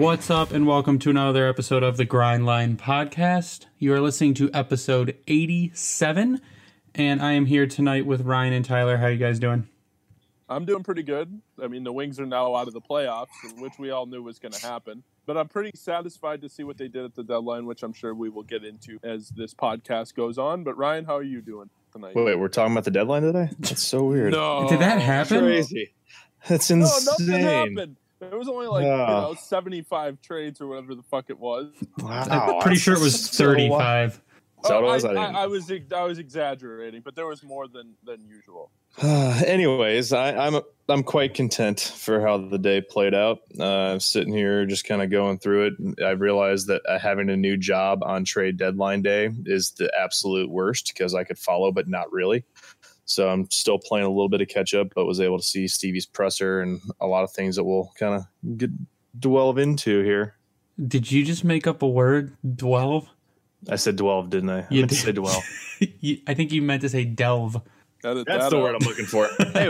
[0.00, 3.66] What's up, and welcome to another episode of the Grindline Podcast.
[3.76, 6.40] You are listening to episode 87,
[6.94, 8.96] and I am here tonight with Ryan and Tyler.
[8.96, 9.68] How you guys doing?
[10.48, 11.42] I'm doing pretty good.
[11.62, 13.26] I mean, the Wings are now out of the playoffs,
[13.58, 15.02] which we all knew was going to happen.
[15.26, 18.14] But I'm pretty satisfied to see what they did at the deadline, which I'm sure
[18.14, 20.64] we will get into as this podcast goes on.
[20.64, 22.14] But Ryan, how are you doing tonight?
[22.14, 23.50] Wait, wait, we're talking about the deadline today?
[23.58, 24.32] That's so weird.
[24.40, 25.40] No, Did that happen?
[25.40, 25.92] Crazy.
[26.48, 27.26] That's No, insane.
[27.28, 27.96] nothing happened.
[28.20, 31.72] It was only like you know 75 trades or whatever the fuck it was.
[31.98, 34.10] Wow, I'm pretty sure it was that's so 35.
[34.62, 35.04] Is that what it Oh, was?
[35.04, 38.70] I, I I, I was I was exaggerating, but there was more than than usual.
[39.02, 43.38] Anyways, I, I'm I'm quite content for how the day played out.
[43.58, 46.04] Uh, I'm sitting here just kind of going through it.
[46.04, 50.50] I realized that uh, having a new job on trade deadline day is the absolute
[50.50, 52.44] worst because I could follow, but not really.
[53.10, 55.66] So I'm still playing a little bit of catch up, but was able to see
[55.66, 58.70] Stevie's presser and a lot of things that we'll kind of get
[59.18, 60.36] delve into here.
[60.86, 62.36] Did you just make up a word?
[62.46, 63.08] Dwelve?
[63.68, 64.60] I said delve, didn't I?
[64.60, 65.04] I You meant to did.
[65.04, 65.42] say dwell.
[66.28, 67.60] I think you meant to say delve.
[68.04, 68.62] Edit That's that the out.
[68.62, 69.28] word I'm looking for.
[69.52, 69.68] Hey,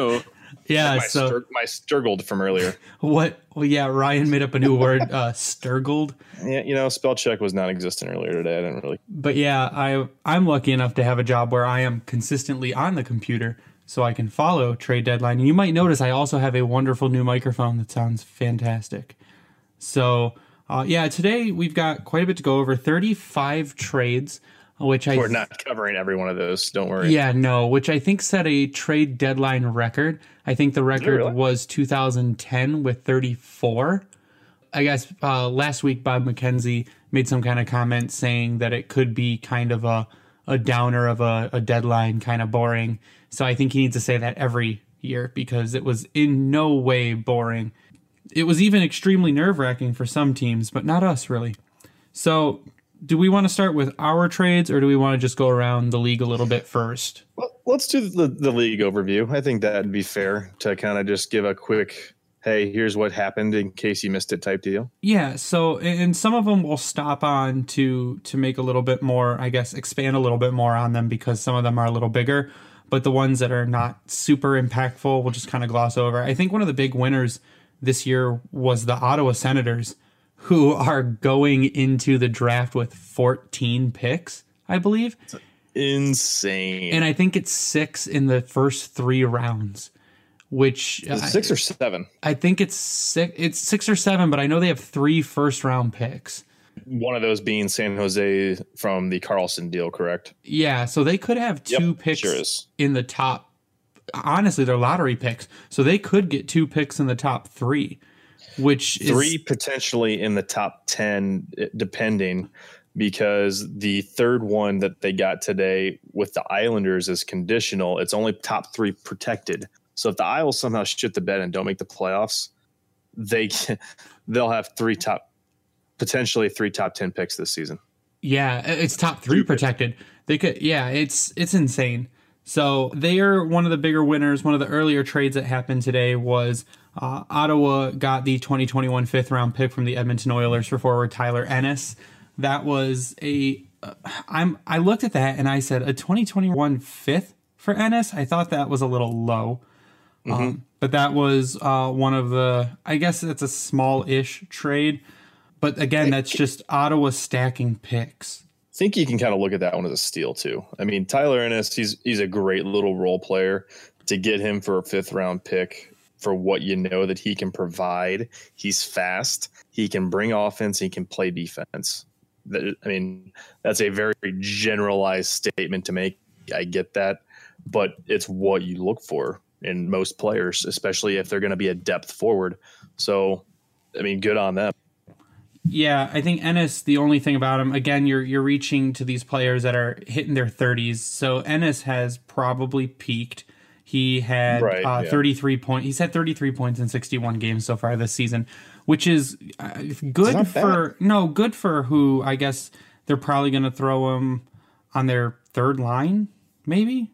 [0.67, 2.75] Yeah, my, so stur- my sturgled from earlier.
[3.01, 3.41] what?
[3.55, 6.15] Well, yeah, Ryan made up a new word, uh, sturgled.
[6.45, 8.59] Yeah, you know, spell check was non-existent earlier today.
[8.59, 8.98] I didn't really.
[9.09, 12.95] But yeah, I I'm lucky enough to have a job where I am consistently on
[12.95, 15.39] the computer, so I can follow trade deadline.
[15.39, 19.17] And you might notice I also have a wonderful new microphone that sounds fantastic.
[19.79, 20.35] So
[20.70, 22.77] uh, yeah, today we've got quite a bit to go over.
[22.77, 24.41] 35 trades,
[24.81, 26.70] which I We're not covering every one of those.
[26.70, 27.11] Don't worry.
[27.11, 30.20] yeah no, which I think set a trade deadline record.
[30.47, 31.33] I think the record really?
[31.33, 34.03] was 2010 with 34.
[34.73, 38.89] I guess uh, last week Bob McKenzie made some kind of comment saying that it
[38.89, 40.08] could be kind of a
[40.47, 42.98] a downer of a, a deadline, kind of boring.
[43.28, 46.74] So I think he needs to say that every year because it was in no
[46.74, 47.73] way boring.
[48.33, 51.55] It was even extremely nerve wracking for some teams, but not us really.
[52.12, 52.62] So
[53.05, 55.48] do we want to start with our trades or do we want to just go
[55.48, 57.24] around the league a little bit first?
[57.36, 59.30] Well, let's do the, the league overview.
[59.34, 63.12] I think that'd be fair to kind of just give a quick, hey, here's what
[63.12, 64.90] happened in case you missed it type deal.
[65.00, 69.02] Yeah, so and some of them we'll stop on to to make a little bit
[69.02, 71.86] more, I guess, expand a little bit more on them because some of them are
[71.86, 72.50] a little bigger,
[72.88, 76.22] but the ones that are not super impactful, we'll just kind of gloss over.
[76.22, 77.40] I think one of the big winners
[77.80, 79.96] this year was the Ottawa Senators,
[80.45, 85.17] who are going into the draft with 14 picks, I believe,
[85.74, 86.92] Insane.
[86.92, 89.90] and I think it's six in the first three rounds,
[90.50, 92.06] which Is it I- six or seven?
[92.23, 93.33] I think it's six.
[93.36, 96.45] It's six or seven, but I know they have three first round picks.
[96.84, 100.34] One of those being San Jose from the Karlsson deal, correct?
[100.42, 102.42] Yeah, so they could have two Yep, picks sure
[102.79, 103.52] in the top.
[104.14, 108.00] Honestly, they're lottery picks, so they could get two picks in the top three,
[108.58, 112.50] which is Three potentially in the top 10, eh, depending,
[112.96, 117.98] because the third one that they got today with the Islanders is conditional.
[117.98, 119.68] It's only top three protected.
[119.94, 122.48] So if the Isles somehow shit the bed and don't make the playoffs,
[123.16, 123.78] they can,
[124.28, 125.30] they'll have three top,
[125.98, 127.78] potentially three top 10 picks this season.
[128.22, 129.96] Yeah, it's top three protected.
[130.26, 132.08] They could, yeah, it's it's insane.
[132.44, 134.43] So they are one of the bigger winners.
[134.43, 136.64] One of the earlier trades that happened today was
[136.96, 141.44] uh, Ottawa got the 2021 fifth round pick from the Edmonton Oilers for forward Tyler
[141.44, 141.96] Ennis.
[142.38, 143.94] That was a uh,
[144.29, 148.14] I'm I looked at that and I said a 2021 fifth for Ennis.
[148.14, 149.61] I thought that was a little low.
[150.29, 155.00] Um, but that was uh, one of the I guess it's a small ish trade.
[155.61, 158.44] But again, that's just Ottawa stacking picks.
[158.73, 160.64] Think you can kind of look at that one as a steal too.
[160.79, 163.67] I mean, Tyler Ennis, he's he's a great little role player.
[164.06, 167.53] To get him for a fifth round pick for what you know that he can
[167.53, 172.06] provide, he's fast, he can bring offense, he can play defense.
[172.53, 173.32] I mean,
[173.62, 176.19] that's a very generalized statement to make.
[176.55, 177.21] I get that,
[177.67, 181.69] but it's what you look for in most players, especially if they're going to be
[181.69, 182.56] a depth forward.
[182.97, 183.44] So,
[183.99, 184.73] I mean, good on them.
[185.65, 186.83] Yeah, I think Ennis.
[186.83, 190.35] The only thing about him, again, you're you're reaching to these players that are hitting
[190.35, 190.97] their 30s.
[190.97, 193.45] So Ennis has probably peaked.
[193.85, 195.11] He had Right, uh, yeah.
[195.11, 195.85] 33 point.
[195.85, 198.47] He's had 33 points in 61 games so far this season,
[198.87, 202.71] which is uh, good for no good for who I guess
[203.06, 204.43] they're probably going to throw him
[204.95, 206.29] on their third line,
[206.65, 207.13] maybe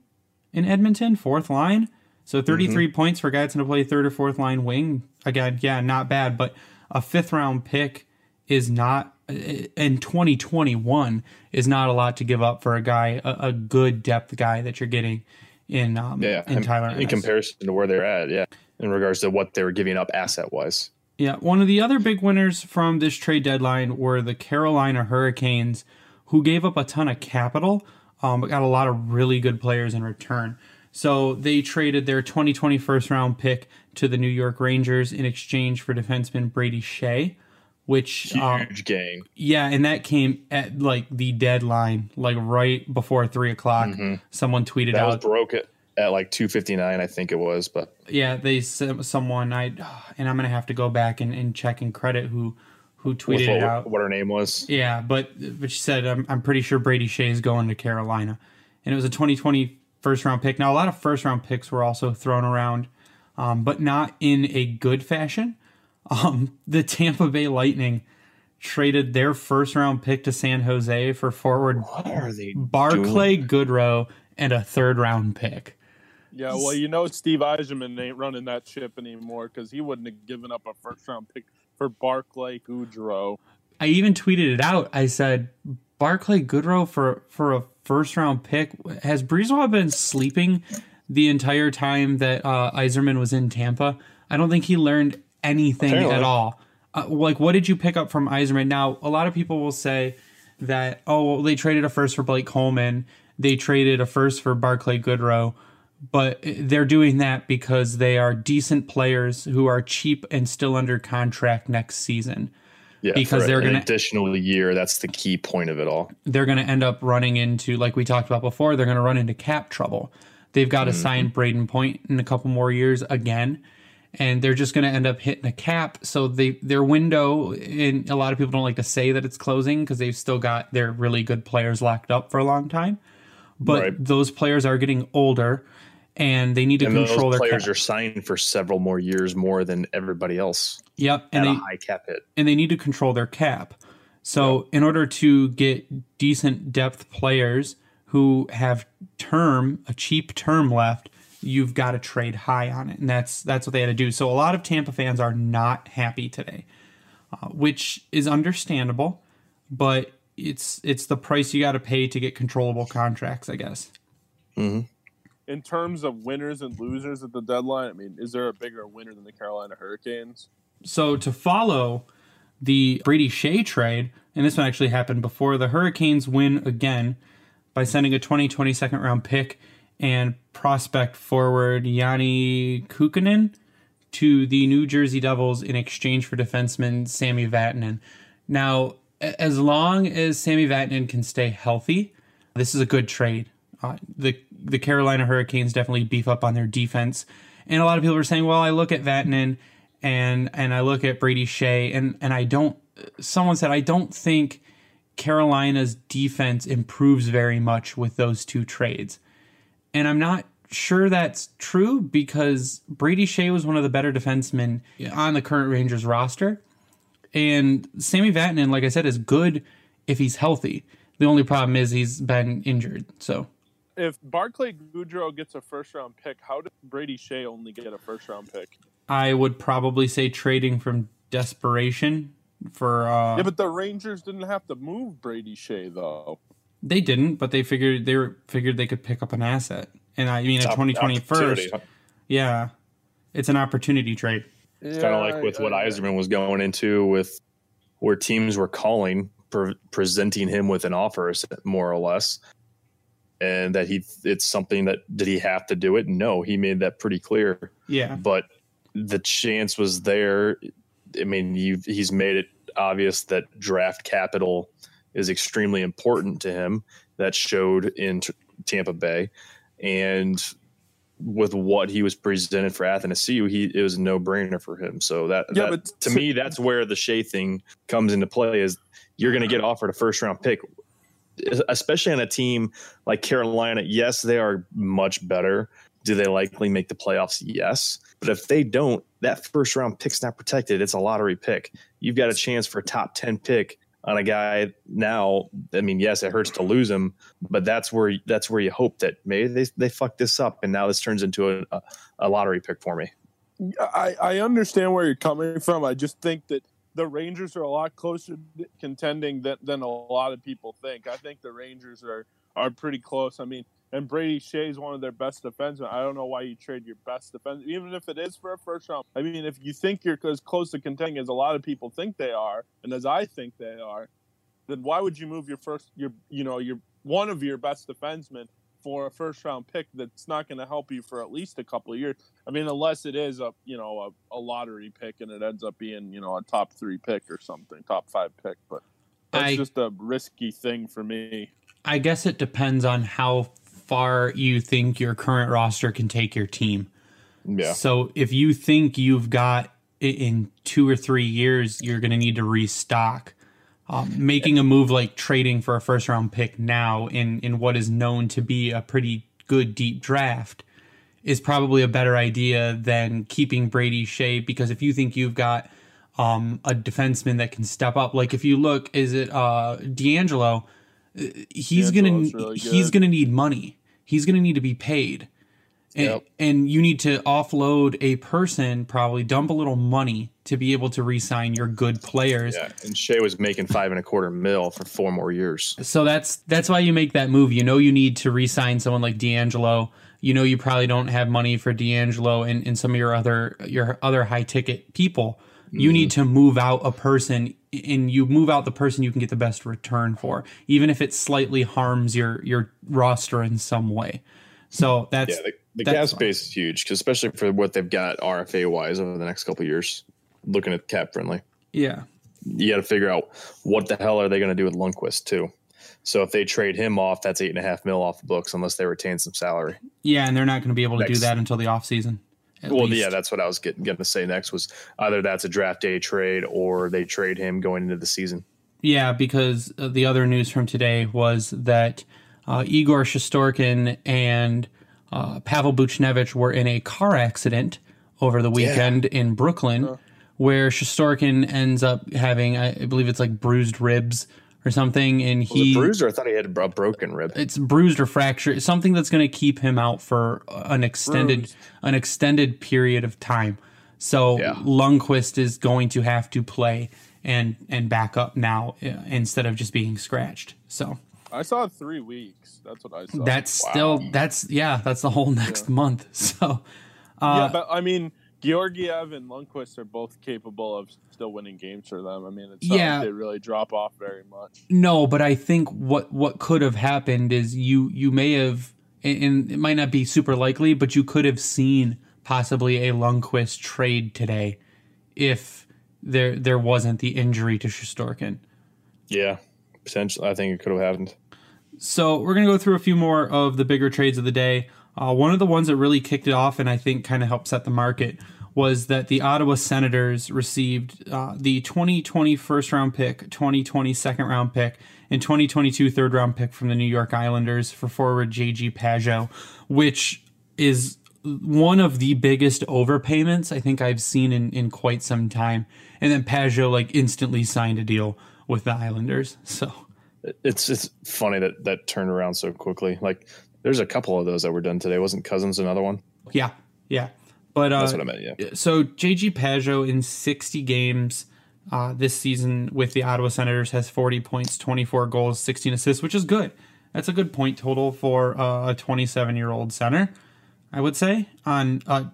[0.53, 1.89] in Edmonton, fourth line.
[2.25, 5.03] So 33 points for a guy that's going to play third or fourth line wing.
[5.25, 6.55] Again, yeah, not bad, but
[6.91, 8.07] a fifth round pick
[8.49, 13.49] is not in 2021 is not a lot to give up for a guy, a,
[13.49, 15.25] a good depth guy that you're getting
[15.69, 16.89] in um, Yeah, in Tyler.
[16.91, 17.11] in Ennis.
[17.11, 18.45] comparison to where they're at, yeah,
[18.79, 20.91] in regards to what they were giving up asset wise.
[21.19, 25.85] Yeah, one of the other big winners from this trade deadline were the Carolina Hurricanes,
[26.27, 27.87] who gave up a ton of capital,
[28.23, 30.59] um, but got a lot of really good players in return.
[30.93, 35.83] So they traded their 2020 first round pick to the New York Rangers in exchange
[35.83, 37.37] for defenseman Brady Skjei,
[37.87, 39.23] which Huge um, gang.
[39.35, 43.91] yeah, and that came at like the deadline, like right before three o'clock.
[44.31, 47.69] Someone tweeted That was out, broke it at like 259, I think it was.
[47.69, 49.67] But yeah, they sent someone I,
[50.19, 52.57] and I'm gonna have to go back and, and check and credit who
[52.97, 53.91] who tweeted what, it out.
[53.91, 54.69] what her name was.
[54.69, 55.31] Yeah, but
[55.61, 58.39] but she said I'm I'm pretty sure Brady Skjei is going to Carolina,
[58.85, 60.59] and it was a 2020 first round pick.
[60.59, 62.89] Now a lot of first round picks were also thrown around,
[63.39, 65.57] um, but not in a good fashion.
[66.11, 68.03] Um, the Tampa Bay Lightning
[68.61, 72.53] traded their first round pick to San Jose for forward What are they?
[72.55, 74.09] Barclay Goodrow
[74.39, 75.79] and a third round pick.
[76.33, 80.27] Yeah, well, you know Steve Yzerman ain't running that ship anymore because he wouldn't have
[80.27, 81.45] given up a first round pick
[81.77, 83.39] for Barclay Goodrow.
[83.81, 84.91] I even tweeted it out.
[84.93, 85.49] I said
[85.99, 88.73] Barclay Goodrow for for a first round pick.
[89.03, 90.63] Has BriseBois been sleeping
[91.09, 93.97] the entire time that uh, Yzerman was in Tampa?
[94.29, 96.15] I don't think he learned anything Apparently.
[96.17, 96.61] at all.
[96.95, 98.67] Uh, like, what did you pick up from Yzerman?
[98.69, 100.17] Now, a lot of people will say
[100.61, 103.07] that oh, well, they traded a first for Blake Coleman,
[103.39, 105.55] they traded a first for Barclay Goodrow.
[106.13, 110.99] But they're doing that because they are decent players who are cheap and still under
[110.99, 112.51] contract next season
[113.01, 114.75] Yeah, because they're an gonna- additional year.
[114.75, 116.13] That's the key point of it all.
[116.25, 119.03] they're going to end up running into, like we talked about before, they're going to
[119.03, 120.13] run into cap trouble.
[120.53, 123.63] They've got to sign Brayden Point in a couple more years again,
[124.19, 125.99] and they're just going to end up hitting a cap.
[126.03, 129.37] So they their window, and a lot of people don't like to say that it's
[129.37, 132.99] closing because they've still got their really good players locked up for a long time.
[133.61, 134.05] But Right.
[134.05, 135.65] those players are getting older,
[136.17, 137.71] and they need to And control those their players cap.
[137.71, 141.77] are signed for several more years more than everybody else yep, and they a high
[141.77, 142.21] cap hit.
[142.37, 143.75] and they need to control their cap.
[144.23, 147.77] So, in order to get decent depth players
[148.07, 148.85] who have
[149.19, 151.11] term, a cheap term left,
[151.47, 154.11] you've got to trade high on it, and that's that's what they had to do.
[154.11, 156.67] So, a lot of Tampa fans are not happy today,
[157.33, 159.23] uh, which is understandable,
[159.71, 163.91] but it's it's the price you got to pay to get controllable contracts, I guess.
[165.49, 168.87] In terms of winners and losers at the deadline, I mean, is there a bigger
[168.87, 170.49] winner than the Carolina Hurricanes?
[170.83, 172.05] So to follow
[172.61, 177.17] the Brady Skjei trade, and this one actually happened before the Hurricanes win again
[177.75, 179.61] by sending a 2020 second round pick
[179.99, 183.55] and prospect forward Janne Kuokkanen
[184.13, 188.01] to the New Jersey Devils in exchange for defenseman Sammy Vatanen.
[188.49, 192.15] Now, as long as Sammy Vatanen can stay healthy,
[192.55, 193.51] this is a good trade.
[193.83, 197.27] Uh, the the Carolina Hurricanes definitely beef up on their defense,
[197.67, 199.59] and a lot of people are saying, "Well, I look at Vatanen
[200.03, 202.77] and and I look at Brady Skjei, and and I don't."
[203.21, 204.63] Someone said, "I don't think
[205.17, 209.19] Carolina's defense improves very much with those two trades,"
[209.97, 214.83] and I'm not sure that's true because Brady Skjei was one of the better defensemen
[215.15, 216.61] on the current Rangers roster.
[217.33, 219.63] And Sammy Vatanen, like I said, is good
[220.07, 220.85] if he's healthy.
[221.19, 223.07] The only problem is he's been injured.
[223.21, 223.47] So
[223.97, 227.99] If Barclay Goodrow gets a first round pick, how did Brady Skjei only get a
[227.99, 228.79] first round pick?
[229.09, 232.35] I would probably say trading from desperation
[232.73, 236.39] for uh Yeah, but the Rangers didn't have to move Brady Skjei though.
[236.87, 239.89] They didn't, but they figured they were figured they could pick up an asset.
[240.17, 241.69] And I mean a Top- twenty twenty first.
[242.29, 242.69] Yeah.
[243.35, 244.45] It's an opportunity trade.
[244.81, 247.41] It's kind of like with what Yzerman was going into with
[247.99, 251.33] where teams were calling, pre- presenting him with an offer,
[251.65, 252.39] more or less,
[253.41, 256.07] and that he it's something that did he have to do it?
[256.07, 257.73] No, he made that pretty clear.
[257.89, 258.15] Yeah.
[258.15, 258.45] But
[258.95, 260.59] the chance was there.
[261.21, 264.71] I mean, you he's made it obvious that draft capital
[265.17, 266.85] is extremely important to him.
[267.17, 268.35] That showed in T-
[268.67, 269.31] Tampa Bay,
[269.81, 270.41] and
[271.19, 275.01] with what he was presented for Athanasiu, he it was a no brainer for him.
[275.01, 278.61] So that, Yeah, that- but to me, that's where the Skjei thing comes into play.
[278.61, 278.77] Is
[279.17, 280.61] you're going to get offered a first round pick,
[281.71, 282.71] especially on a team
[283.07, 283.83] like Carolina.
[283.83, 285.71] Yes, they are much better.
[286.05, 287.43] Do they likely make the playoffs?
[287.45, 287.99] Yes.
[288.21, 290.81] But if they don't, that first round pick's not protected.
[290.83, 291.73] It's a lottery pick.
[292.01, 295.51] You've got a chance for a top 10 pick on a guy now.
[295.75, 297.15] I mean, yes, it hurts to lose him,
[297.51, 300.73] but that's where that's where you hope that maybe they, they fuck this up and
[300.73, 301.83] now this turns into a,
[302.19, 303.11] a lottery pick for me.
[303.81, 305.85] I, I understand where you're coming from.
[305.85, 306.63] I just think that
[306.95, 308.37] the Rangers are a lot closer
[308.81, 311.07] contending than, than a lot of people think.
[311.07, 313.39] I think the Rangers are are pretty close.
[313.39, 313.65] I mean,
[313.97, 315.91] and Brady Skjei is one of their best defensemen.
[315.91, 318.59] I don't know why you trade your best defense, even if it is for a
[318.59, 319.05] first round.
[319.15, 321.89] I mean, if you think you're as close to contending as a lot of people
[321.89, 324.11] think they are, and as I think they are,
[324.67, 327.89] then why would you move your first, your you know, your one of your best
[327.89, 328.49] defensemen
[328.83, 331.65] for a first round pick that's not going to help you for at least a
[331.65, 332.17] couple of years.
[332.47, 335.65] I mean, unless it is a you know a, a, lottery pick and it ends
[335.65, 338.59] up being you know a top three pick or something, top five pick.
[338.69, 338.83] But
[339.31, 341.51] that's I, just a risky thing for me.
[341.87, 343.53] I guess it depends on how
[343.87, 346.89] far you think your current roster can take your team.
[347.45, 347.73] Yeah.
[347.73, 352.37] So if you think you've got in two or three years, you're going to need
[352.37, 353.35] to restock
[353.89, 357.77] um, making a move like trading for a first round pick now in in what
[357.77, 360.65] is known to be a pretty good deep draft
[361.23, 365.69] is probably a better idea than keeping Brady Skjei because if you think you've got
[366.19, 370.65] um, a defenseman that can step up, like if you look, is it uh, DeAngelo?
[371.51, 373.79] He's gonna really he's gonna need money.
[374.05, 375.29] He's gonna need to be paid.
[375.95, 376.27] And, yep.
[376.39, 380.91] and you need to offload a person, probably dump a little money to be able
[380.91, 382.55] to re-sign your good players.
[382.55, 385.75] Yeah, and Skjei was making five and a quarter mil for four more years.
[385.81, 387.51] So that's that's why you make that move.
[387.51, 389.89] You know you need to re-sign someone like DeAngelo.
[390.21, 393.57] You know you probably don't have money for DeAngelo and, and some of your other
[393.65, 395.41] your other high ticket people.
[395.71, 395.95] You mm-hmm.
[395.95, 397.55] need to move out a person
[397.85, 401.01] and you move out the person you can get the best return for, even if
[401.01, 404.23] it slightly harms your your roster in some way.
[404.69, 405.43] So that's yeah,
[405.75, 409.17] the, the cap space is huge, because especially for what they've got RFA wise over
[409.17, 410.05] the next couple years.
[410.49, 411.41] Looking at cap friendly,
[411.73, 412.03] yeah,
[412.45, 413.31] you got to figure out
[413.65, 415.53] what the hell are they going to do with Lundqvist too.
[416.05, 418.55] So if they trade him off, that's eight and a half mil off the books,
[418.55, 419.75] unless they retain some salary.
[420.03, 421.19] Yeah, and they're not going to be able to next.
[421.19, 422.21] do that until the off season.
[422.71, 423.03] Well, least.
[423.03, 424.69] yeah, that's what I was getting, getting to say next was
[424.99, 428.45] either that's a draft day trade or they trade him going into the season.
[428.83, 432.05] Yeah, because uh, the other news from today was that
[432.47, 434.69] uh, Igor Shesterkin and
[435.13, 437.79] uh, Pavel Buchnevich were in a car accident
[438.21, 439.21] over the weekend yeah.
[439.21, 439.97] in Brooklyn, uh.
[440.37, 444.27] where Shesterkin ends up having, I believe it's like bruised ribs
[444.67, 446.03] or something, and he bruised.
[446.03, 447.33] Or I thought he had a broken rib.
[447.37, 451.57] It's bruised or fractured, something that's going to keep him out for an extended bruised.
[451.83, 453.59] an extended period of time.
[453.99, 454.55] So yeah.
[454.55, 456.91] Lundqvist is going to have to play
[457.25, 460.55] and and back up now uh, instead of just being scratched.
[460.69, 460.99] So
[461.33, 462.61] I saw three weeks.
[462.65, 463.25] That's what I saw.
[463.25, 463.71] That's wow.
[463.71, 464.81] still that's yeah.
[464.85, 465.75] That's the whole next yeah.
[465.75, 466.07] month.
[466.13, 466.63] So
[467.23, 471.89] uh, yeah, but I mean, Georgiev and Lundqvist are both capable of still winning games
[471.89, 472.27] for them.
[472.27, 472.99] I mean, it's not yeah.
[472.99, 474.65] like they really drop off very much.
[474.69, 479.51] No, but I think what what could have happened is you you may have, and
[479.51, 484.15] it might not be super likely, but you could have seen possibly a Lundqvist trade
[484.15, 484.59] today
[485.15, 485.67] if
[486.03, 488.39] there there wasn't the injury to Shesterkin.
[489.09, 489.39] Yeah,
[489.85, 490.29] potentially.
[490.29, 491.15] I think it could have happened.
[491.79, 494.69] So we're gonna go through a few more of the bigger trades of the day.
[494.97, 497.29] Uh, one of the ones that really kicked it off and I think kind of
[497.29, 498.19] helped set the market
[498.55, 504.55] was that the Ottawa Senators received uh, the 2020 first round pick, 2020 second round
[504.55, 504.79] pick,
[505.11, 509.31] and 2022 third round pick from the New York Islanders for forward JG Pageau,
[509.69, 510.25] which
[510.57, 515.67] is one of the biggest overpayments I think I've seen in, in quite some time.
[516.01, 518.17] And then Pageau like instantly signed a deal
[518.49, 519.37] with the Islanders.
[519.45, 519.71] So
[520.45, 522.99] it's it's funny that that turned around so quickly.
[523.01, 523.29] Like
[523.67, 524.97] there's a couple of those that were done today.
[524.97, 526.01] Wasn't Cousins another one?
[526.31, 526.51] Yeah,
[526.89, 527.09] yeah.
[527.53, 528.21] But uh, that's what I meant.
[528.39, 528.51] Yeah.
[528.55, 531.27] So JG Pageau in 60 games
[531.73, 536.15] uh, this season with the Ottawa Senators has 40 points, 24 goals, 16 assists, which
[536.15, 536.53] is good.
[536.93, 540.11] That's a good point total for uh, a 27 year old center,
[540.73, 542.07] I would say, on a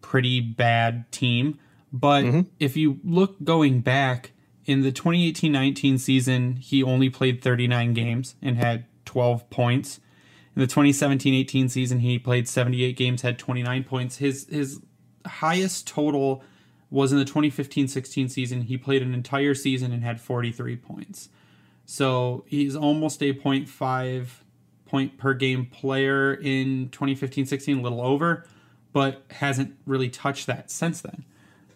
[0.00, 1.58] pretty bad team.
[1.92, 2.40] But mm-hmm.
[2.58, 4.32] if you look going back,
[4.64, 10.00] in the 2018 19 season, he only played 39 games and had 12 points.
[10.56, 14.16] In the 2017 18 season, he played 78 games, had 29 points.
[14.16, 14.80] His, his
[15.26, 16.42] highest total
[16.90, 18.62] was in the 2015 16 season.
[18.62, 21.28] He played an entire season and had 43 points.
[21.84, 24.26] So he's almost a 0.5
[24.86, 28.46] point per game player in 2015 16, a little over,
[28.94, 31.24] but hasn't really touched that since then.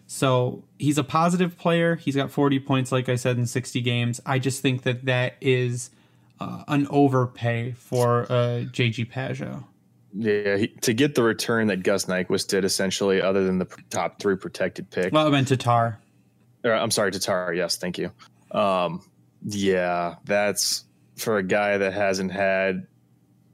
[0.07, 1.95] So he's a positive player.
[1.95, 4.19] He's got 40 points, like I said, in 60 games.
[4.25, 5.91] I just think that that is
[6.41, 9.63] uh, an overpay for uh, JG Pageau.
[10.13, 14.19] Yeah, he, to get the return that Gus Nyquist did, essentially, other than the top
[14.19, 15.13] three protected pick.
[15.13, 15.99] Well, I meant Tatar.
[16.63, 17.53] Or, I'm sorry, Tatar.
[17.53, 18.11] Yes, thank you.
[18.51, 19.03] Um,
[19.45, 22.87] yeah, that's for a guy that hasn't had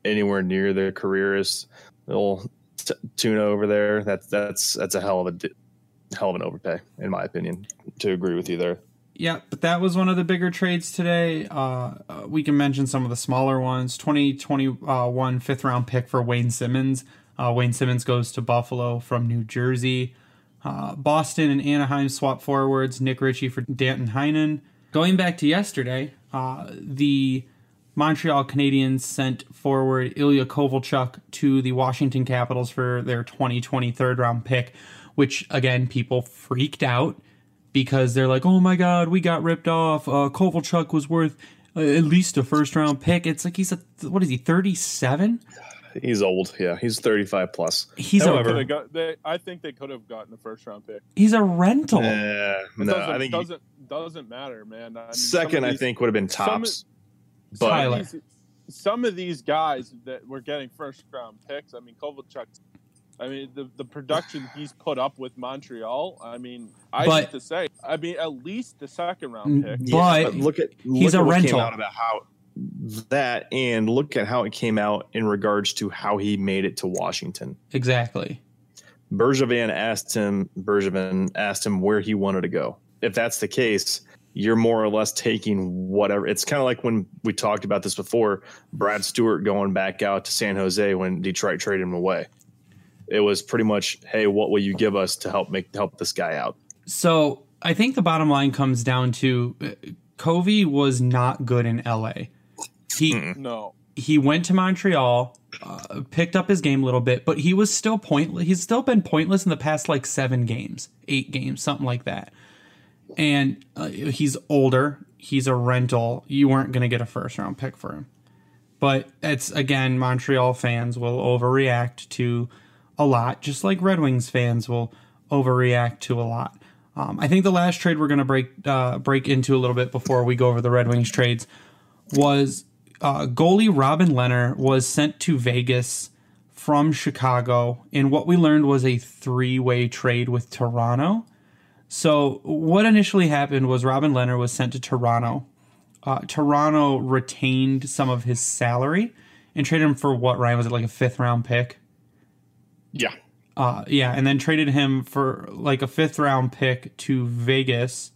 [0.03, 1.67] anywhere near the careerist
[2.07, 4.03] little t- tuna over there.
[4.03, 7.67] That's that's that's a hell of a hell of an overpay, in my opinion,
[7.99, 8.79] to agree with you there.
[9.19, 11.47] Yeah, but that was one of the bigger trades today.
[11.49, 13.97] Uh, uh, we can mention some of the smaller ones.
[13.97, 17.03] 2021 fifth round pick for Wayne Simmonds.
[17.37, 20.13] Uh, Wayne Simmonds goes to Buffalo from New Jersey.
[20.63, 23.01] Uh, Boston and Anaheim swap forwards.
[23.01, 24.61] Nick Ritchie for Danton Heinen.
[24.91, 27.43] Going back to yesterday, uh, the
[27.95, 34.45] Montreal Canadiens sent forward Ilya Kovalchuk to the Washington Capitals for their 2020 third round
[34.45, 34.73] pick,
[35.15, 37.19] which again, people freaked out
[37.73, 40.07] because they're like, oh my God, we got ripped off.
[40.07, 41.37] Uh, Kovalchuk was worth
[41.75, 43.25] uh, at least a first round pick.
[43.27, 45.39] It's like he's a, what is he, 37?
[46.01, 46.53] He's old.
[46.59, 47.87] Yeah, he's 35 plus.
[47.97, 50.85] He's However, a, they got, they, I think they could have gotten a first round
[50.85, 51.01] pick.
[51.15, 51.99] he's a rental.
[51.99, 52.03] Uh,
[52.77, 54.95] no, doesn't, I think doesn't doesn't matter, man.
[54.97, 56.85] I mean, second, of I think, would have been tops.
[57.53, 57.99] some But Tyler.
[58.01, 58.21] of these,
[58.69, 61.73] some of these guys that were getting first round picks.
[61.73, 62.45] I mean, Kovalchuk.
[63.19, 66.19] I mean, the the production he's put up with Montreal.
[66.23, 69.79] I mean, I But- hate to say, I mean, at least the second round mm,
[69.79, 69.89] pick.
[69.89, 70.23] Yeah.
[70.23, 71.51] But look at he's look a at what rental.
[71.51, 72.27] Came out about how
[73.09, 76.77] that, and look at how it came out in regards to how he made it
[76.77, 77.55] to Washington.
[77.71, 78.41] Exactly.
[79.13, 80.49] Bergevin asked him.
[80.59, 82.77] Bergevin asked him where he wanted to go.
[83.01, 84.01] If that's the case,
[84.33, 86.27] you're more or less taking whatever.
[86.27, 88.43] It's kind of like when we talked about this before.
[88.73, 92.27] Brad Stuart going back out to San Jose when Detroit traded him away.
[93.07, 96.11] It was pretty much, hey, what will you give us to help make help this
[96.11, 96.57] guy out?
[96.85, 99.69] So I think the bottom line comes down to uh,
[100.17, 102.13] Covey was not good in LA.
[102.97, 107.39] He No, he went to Montreal, uh, picked up his game a little bit, but
[107.39, 108.45] he was still pointless.
[108.45, 112.31] He's still been pointless in the past like seven games, eight games, something like that.
[113.17, 115.05] And uh, he's older.
[115.17, 116.23] He's a rental.
[116.27, 118.07] You weren't going to get a first round pick for him.
[118.79, 122.49] But it's again, Montreal fans will overreact to
[122.97, 124.93] a lot, just like Red Wings fans will
[125.31, 126.57] overreact to a lot.
[126.95, 129.75] Um, I think the last trade we're going to break uh, break into a little
[129.75, 131.45] bit before we go over the Red Wings trades
[132.13, 132.65] was
[133.01, 136.09] uh, goalie Robin Lehner was sent to Vegas
[136.51, 141.25] from Chicago, and what we learned was a three way trade with Toronto.
[141.87, 145.45] So what initially happened was Robin Lehner was sent to Toronto.
[146.03, 149.13] Uh, Toronto retained some of his salary
[149.55, 151.77] and traded him for what Ryan was it like a fifth round pick?
[152.91, 153.13] Yeah,
[153.55, 158.11] Uh, yeah, and then traded him for like a fifth round pick to Vegas,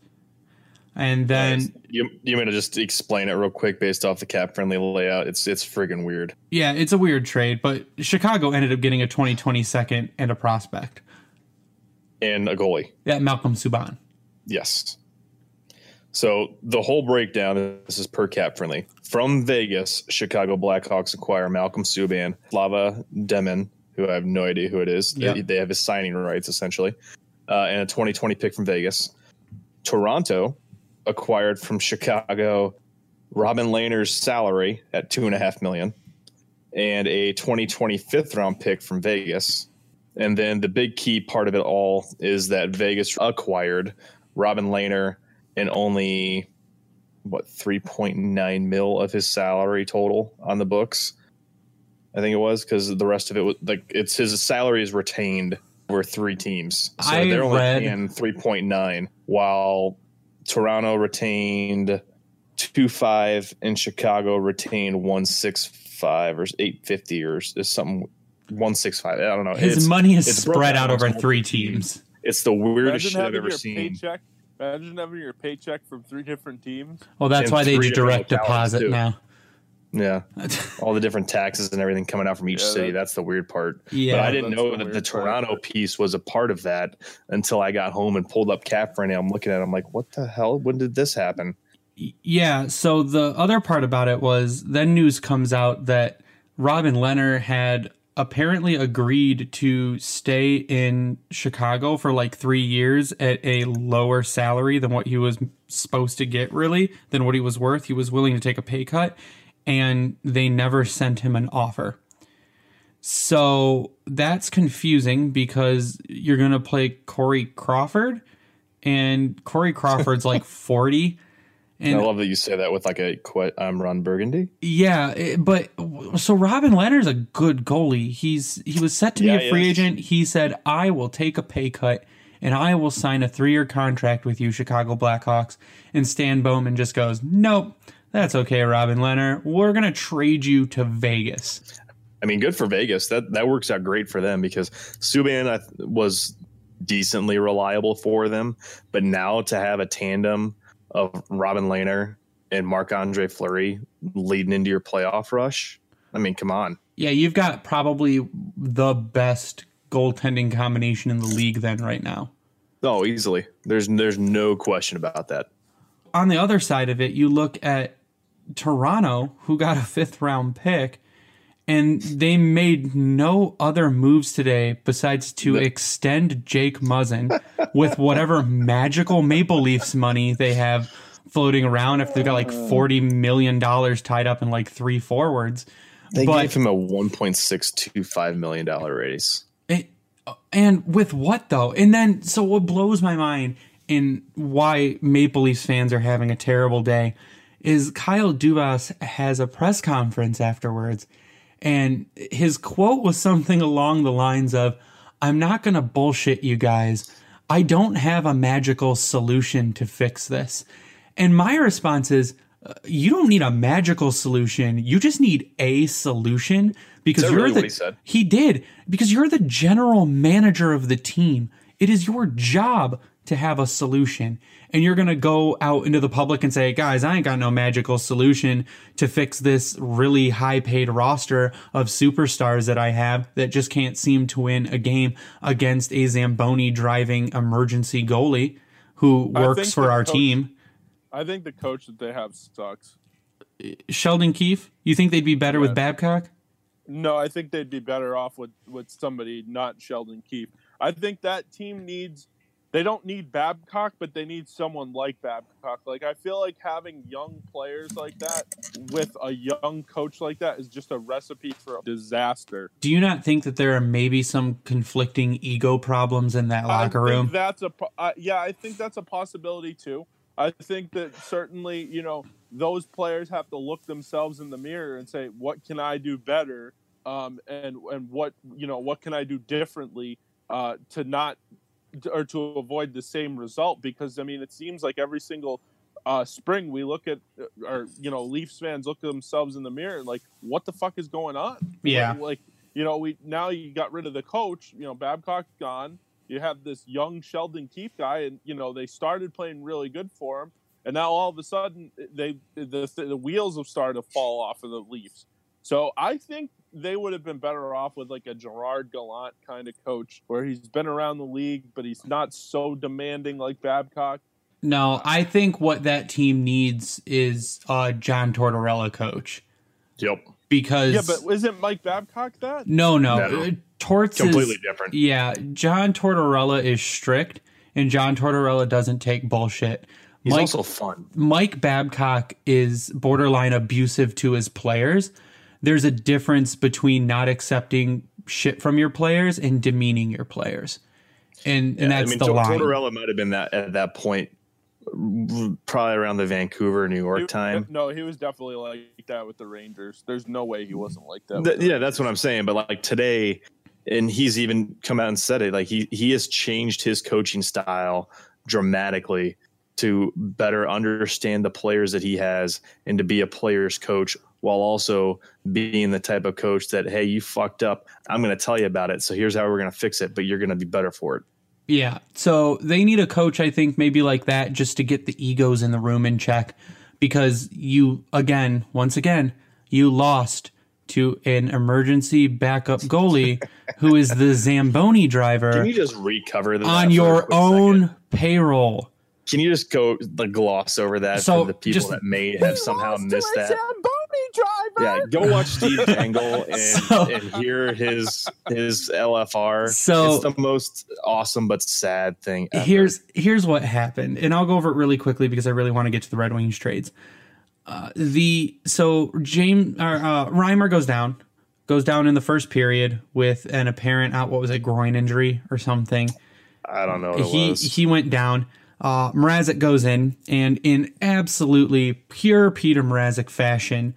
[0.96, 4.56] and then you you mean to just explain it real quick based off the cap
[4.56, 5.28] friendly layout?
[5.28, 6.36] It's it's friggin' weird.
[6.52, 10.36] Yeah, it's a weird trade, but Chicago ended up getting a 2020 second and a
[10.36, 11.02] prospect.
[12.22, 12.92] And a goalie.
[13.06, 13.98] Yeah, Malcolm Subban.
[14.46, 14.98] Yes.
[16.12, 17.56] So the whole breakdown,
[17.86, 18.86] this is per cap friendly.
[19.10, 24.80] From Vegas, Chicago Blackhawks acquire Malcolm Subban, Slava Demin, who I have no idea who
[24.80, 25.16] it is.
[25.18, 25.36] Yep.
[25.36, 26.94] They, they have his signing rights essentially,
[27.48, 29.14] uh, and a 2020 pick from Vegas.
[29.84, 30.58] Toronto
[31.06, 32.76] acquired from Chicago
[33.34, 35.94] Robin Lehner's salary at two and a half million,
[36.76, 39.68] and a 2020 fifth round pick from Vegas.
[40.18, 43.94] And then the big key part of it all is that Vegas acquired
[44.36, 45.16] Robin Lehner
[45.56, 46.50] and only
[47.24, 51.14] what 3.9 mil of his salary total on the books.
[52.16, 54.94] I think it was because the rest of it was like it's his salary is
[54.94, 55.58] retained
[55.90, 56.92] over three teams.
[57.02, 59.98] So I they're only read- paying 3.9 while
[60.46, 62.02] Toronto retained
[62.58, 68.08] two five and Chicago retained one six five or eight fifty or s- something
[68.50, 69.20] one six five.
[69.20, 69.56] I don't know.
[69.56, 71.94] His It's- money is it's spread out out over three teams.
[71.94, 72.04] teams.
[72.24, 73.76] It's the weirdest imagine shit I've ever seen.
[73.76, 74.22] paycheck.
[74.60, 77.00] Imagine having your paycheck from three different teams.
[77.18, 78.90] Well, that's And why they do direct localities, deposit too.
[78.90, 79.18] now.
[79.94, 80.22] Yeah,
[80.82, 82.92] all the different taxes and everything coming out from each Yeah, city.
[82.92, 83.82] that- That's the weird part.
[83.92, 85.06] Yeah, but I didn't know that the weird part.
[85.06, 86.96] Toronto piece was a part of that
[87.30, 88.62] until I got home and pulled up
[88.96, 89.16] Friendly.
[89.16, 89.60] I'm looking at.
[89.60, 90.60] it, I'm like, what the hell?
[90.60, 91.56] When did this happen?
[91.96, 92.68] Yeah.
[92.68, 96.22] So the other part about it was then news comes out that
[96.58, 103.64] Robin Lehner had apparently agreed to stay in Chicago for like three years at a
[103.66, 107.86] lower salary than what he was supposed to get, really, than what he was worth.
[107.86, 109.18] He was willing to take a pay cut,
[109.68, 112.00] and they never sent him an offer.
[113.02, 118.22] So that's confusing because you're going to play Corey Crawford,
[118.84, 121.18] and Corey Crawford's like 40.
[121.80, 124.50] And I love that you say that with like a quote, I'm Ron Burgundy.
[124.62, 125.70] Yeah, it- but
[126.16, 128.12] so Robin Lehner's a good goalie.
[128.12, 129.80] He's he was set to Yeah, be a free is.
[129.80, 130.00] agent.
[130.00, 132.04] He said, "I will take a pay cut
[132.40, 135.58] and I will sign a three-year contract with you, Chicago Blackhawks."
[135.92, 137.76] And Stan Bowman just goes, "Nope,
[138.12, 139.44] that's okay, Robin Lehner.
[139.44, 141.62] We're gonna trade you to Vegas."
[142.24, 143.08] I mean, good for Vegas.
[143.08, 144.70] That that works out great for them because
[145.00, 146.36] Subban I was
[146.84, 148.58] decently reliable for them,
[148.92, 150.56] but now to have a tandem
[150.92, 152.16] of Robin Lehner
[152.52, 153.80] and Marc Andre Fleury
[154.14, 155.80] leading into your playoff rush.
[156.14, 156.78] I mean, come on.
[156.96, 162.32] Yeah, you've got probably the best goaltending combination in the league then right now.
[162.84, 163.48] Oh, easily.
[163.64, 165.48] There's there's no question about that.
[166.14, 167.96] On the other side of it, you look at
[168.56, 171.02] Toronto, who got a fifth round pick,
[171.68, 177.40] and they made no other moves today besides to extend Jake Muzzin
[177.74, 180.90] with whatever magical Maple Leafs money they have
[181.30, 182.02] floating around.
[182.02, 182.68] If they've got like uh.
[182.68, 185.66] forty million dollars tied up in like three forwards,
[186.14, 189.46] They But- gave him a one point six two five million dollar raise.
[189.70, 189.90] It,
[190.52, 191.72] and with what though?
[191.72, 193.56] And then, so what blows my mind
[193.88, 197.16] and why Maple Leafs fans are having a terrible day
[197.64, 201.08] is Kyle Dubas has a press conference afterwards,
[201.62, 204.76] and his quote was something along the lines of,
[205.22, 207.10] "I'm not going to bullshit you guys.
[207.50, 210.66] I don't have a magical solution to fix this."
[211.18, 212.34] And my response is,
[212.66, 214.78] uh, you don't need a magical solution.
[214.78, 217.98] You just need a solution because you're really the he said?
[218.04, 221.50] he did because you're the general manager of the team.
[221.80, 224.40] It is your job to have a solution.
[224.74, 227.40] And you're going to go out into the public and say, guys, I ain't got
[227.40, 228.66] no magical solution
[228.98, 233.98] to fix this really high paid roster of superstars that I have that just can't
[233.98, 238.60] seem to win a game against a Zamboni driving emergency goalie
[238.96, 240.52] who works for our coach- team.
[241.12, 242.98] I think the coach that they have sucks.
[243.90, 246.30] Sheldon Keefe, you think they'd be better with Babcock?
[246.88, 250.50] No, I think they'd be better off with with somebody not Sheldon Keefe.
[250.80, 252.28] I think that team needs.
[252.72, 255.82] They don't need Babcock, but they need someone like Babcock.
[255.86, 258.44] Like I feel like having young players like that
[258.92, 262.72] with a young coach like that is just a recipe for a disaster.
[262.80, 267.06] Do you not think that there are maybe some conflicting ego problems in that locker
[267.06, 267.26] I room?
[267.28, 268.40] think that's a uh, yeah.
[268.40, 270.08] I think that's a possibility too.
[270.38, 274.98] I think that certainly you know those players have to look themselves in the mirror
[274.98, 276.74] and say, what can I do better,
[277.06, 281.38] um, and and what you know what can I do differently uh, to not
[282.12, 283.82] or to avoid the same result?
[283.82, 285.62] Because I mean, it seems like every single
[286.06, 287.20] uh, spring we look at
[287.66, 290.72] or you know Leafs fans look at themselves in the mirror and like, what the
[290.72, 291.58] fuck is going on?
[291.84, 292.12] Yeah.
[292.12, 292.40] like, like
[292.74, 294.74] you know we now you got rid of the coach.
[294.76, 296.00] You know Babcock's gone
[296.32, 300.10] you have this young Sheldon Keefe guy, and you know they started playing really good
[300.10, 300.52] for him,
[300.86, 304.64] and now all of a sudden they the the wheels have started to fall off
[304.64, 305.26] of the Leafs.
[305.62, 309.68] So I think they would have been better off with like a Gerard Gallant kind
[309.68, 314.22] of coach, where he's been around the league, but he's not so demanding like Babcock.
[314.64, 319.44] No, I think what that team needs is a John Tortorella coach
[319.98, 320.24] Yep.
[320.50, 322.68] because Yeah, but isn't Mike Babcock that?
[322.68, 323.42] no, no, No.
[323.44, 324.94] uh, Torts Completely is different.
[324.94, 325.34] yeah.
[325.54, 327.42] John Tortorella is strict,
[327.76, 329.88] and John Tortorella doesn't take bullshit.
[330.24, 331.08] He's Mike also fun.
[331.16, 335.12] Mike Babcock is borderline abusive to his players.
[335.62, 340.80] There's a difference between not accepting shit from your players and demeaning your players,
[341.46, 342.60] and and that's I mean, the Tor- line.
[342.60, 344.30] Tortorella might have been that at that point,
[345.66, 347.68] probably around the Vancouver, New York He- time.
[347.70, 350.04] No, he was definitely like that with the Rangers.
[350.08, 351.42] There's no way he wasn't like that.
[351.42, 352.46] with the yeah, that's what I'm saying.
[352.46, 353.42] But like today,
[353.88, 355.54] and he's even come out and said it.
[355.54, 358.10] Like he he has changed his coaching style
[358.48, 359.38] dramatically
[359.78, 364.58] to better understand the players that he has and to be a player's coach while
[364.58, 365.20] also
[365.52, 368.66] being the type of coach that hey you fucked up i'm going to tell you
[368.66, 370.66] about it so here's how we're going to fix it but you're going to be
[370.66, 371.24] better for it
[371.68, 372.00] Yeah.
[372.16, 375.62] So they need a coach, I think, maybe like that, just to get the egos
[375.64, 376.58] in the room in check.
[377.00, 379.32] Because you, again, once again,
[379.70, 380.52] you lost
[380.88, 383.42] to an emergency backup goalie
[383.78, 387.96] who is the Zamboni driver can you just recover that on your own second?
[388.10, 388.90] payroll.
[389.30, 392.36] can you just go the gloss over that So, for the people just- that may
[392.38, 394.01] have somehow missed that Zamboni
[394.34, 394.98] driver.
[395.00, 399.70] Yeah, go watch Steve Dangle and, So- and hear his his LFR.
[399.70, 402.48] So- it's the most awesome but sad thing.
[402.52, 402.64] Ever.
[402.66, 405.86] Here's here's what happened, and I'll go over it really quickly because I really want
[405.88, 406.92] to get to the Red Wings trades.
[407.66, 411.16] Uh, the so James or uh, Reimer goes down,
[411.68, 415.42] goes down in the first period with an apparent out what was it groin injury
[415.52, 416.10] or something.
[416.66, 417.62] I don't know what it he was.
[417.76, 418.46] he went down.
[418.82, 423.94] Uh, Mrazek goes in and in absolutely pure Peter Mrazek fashion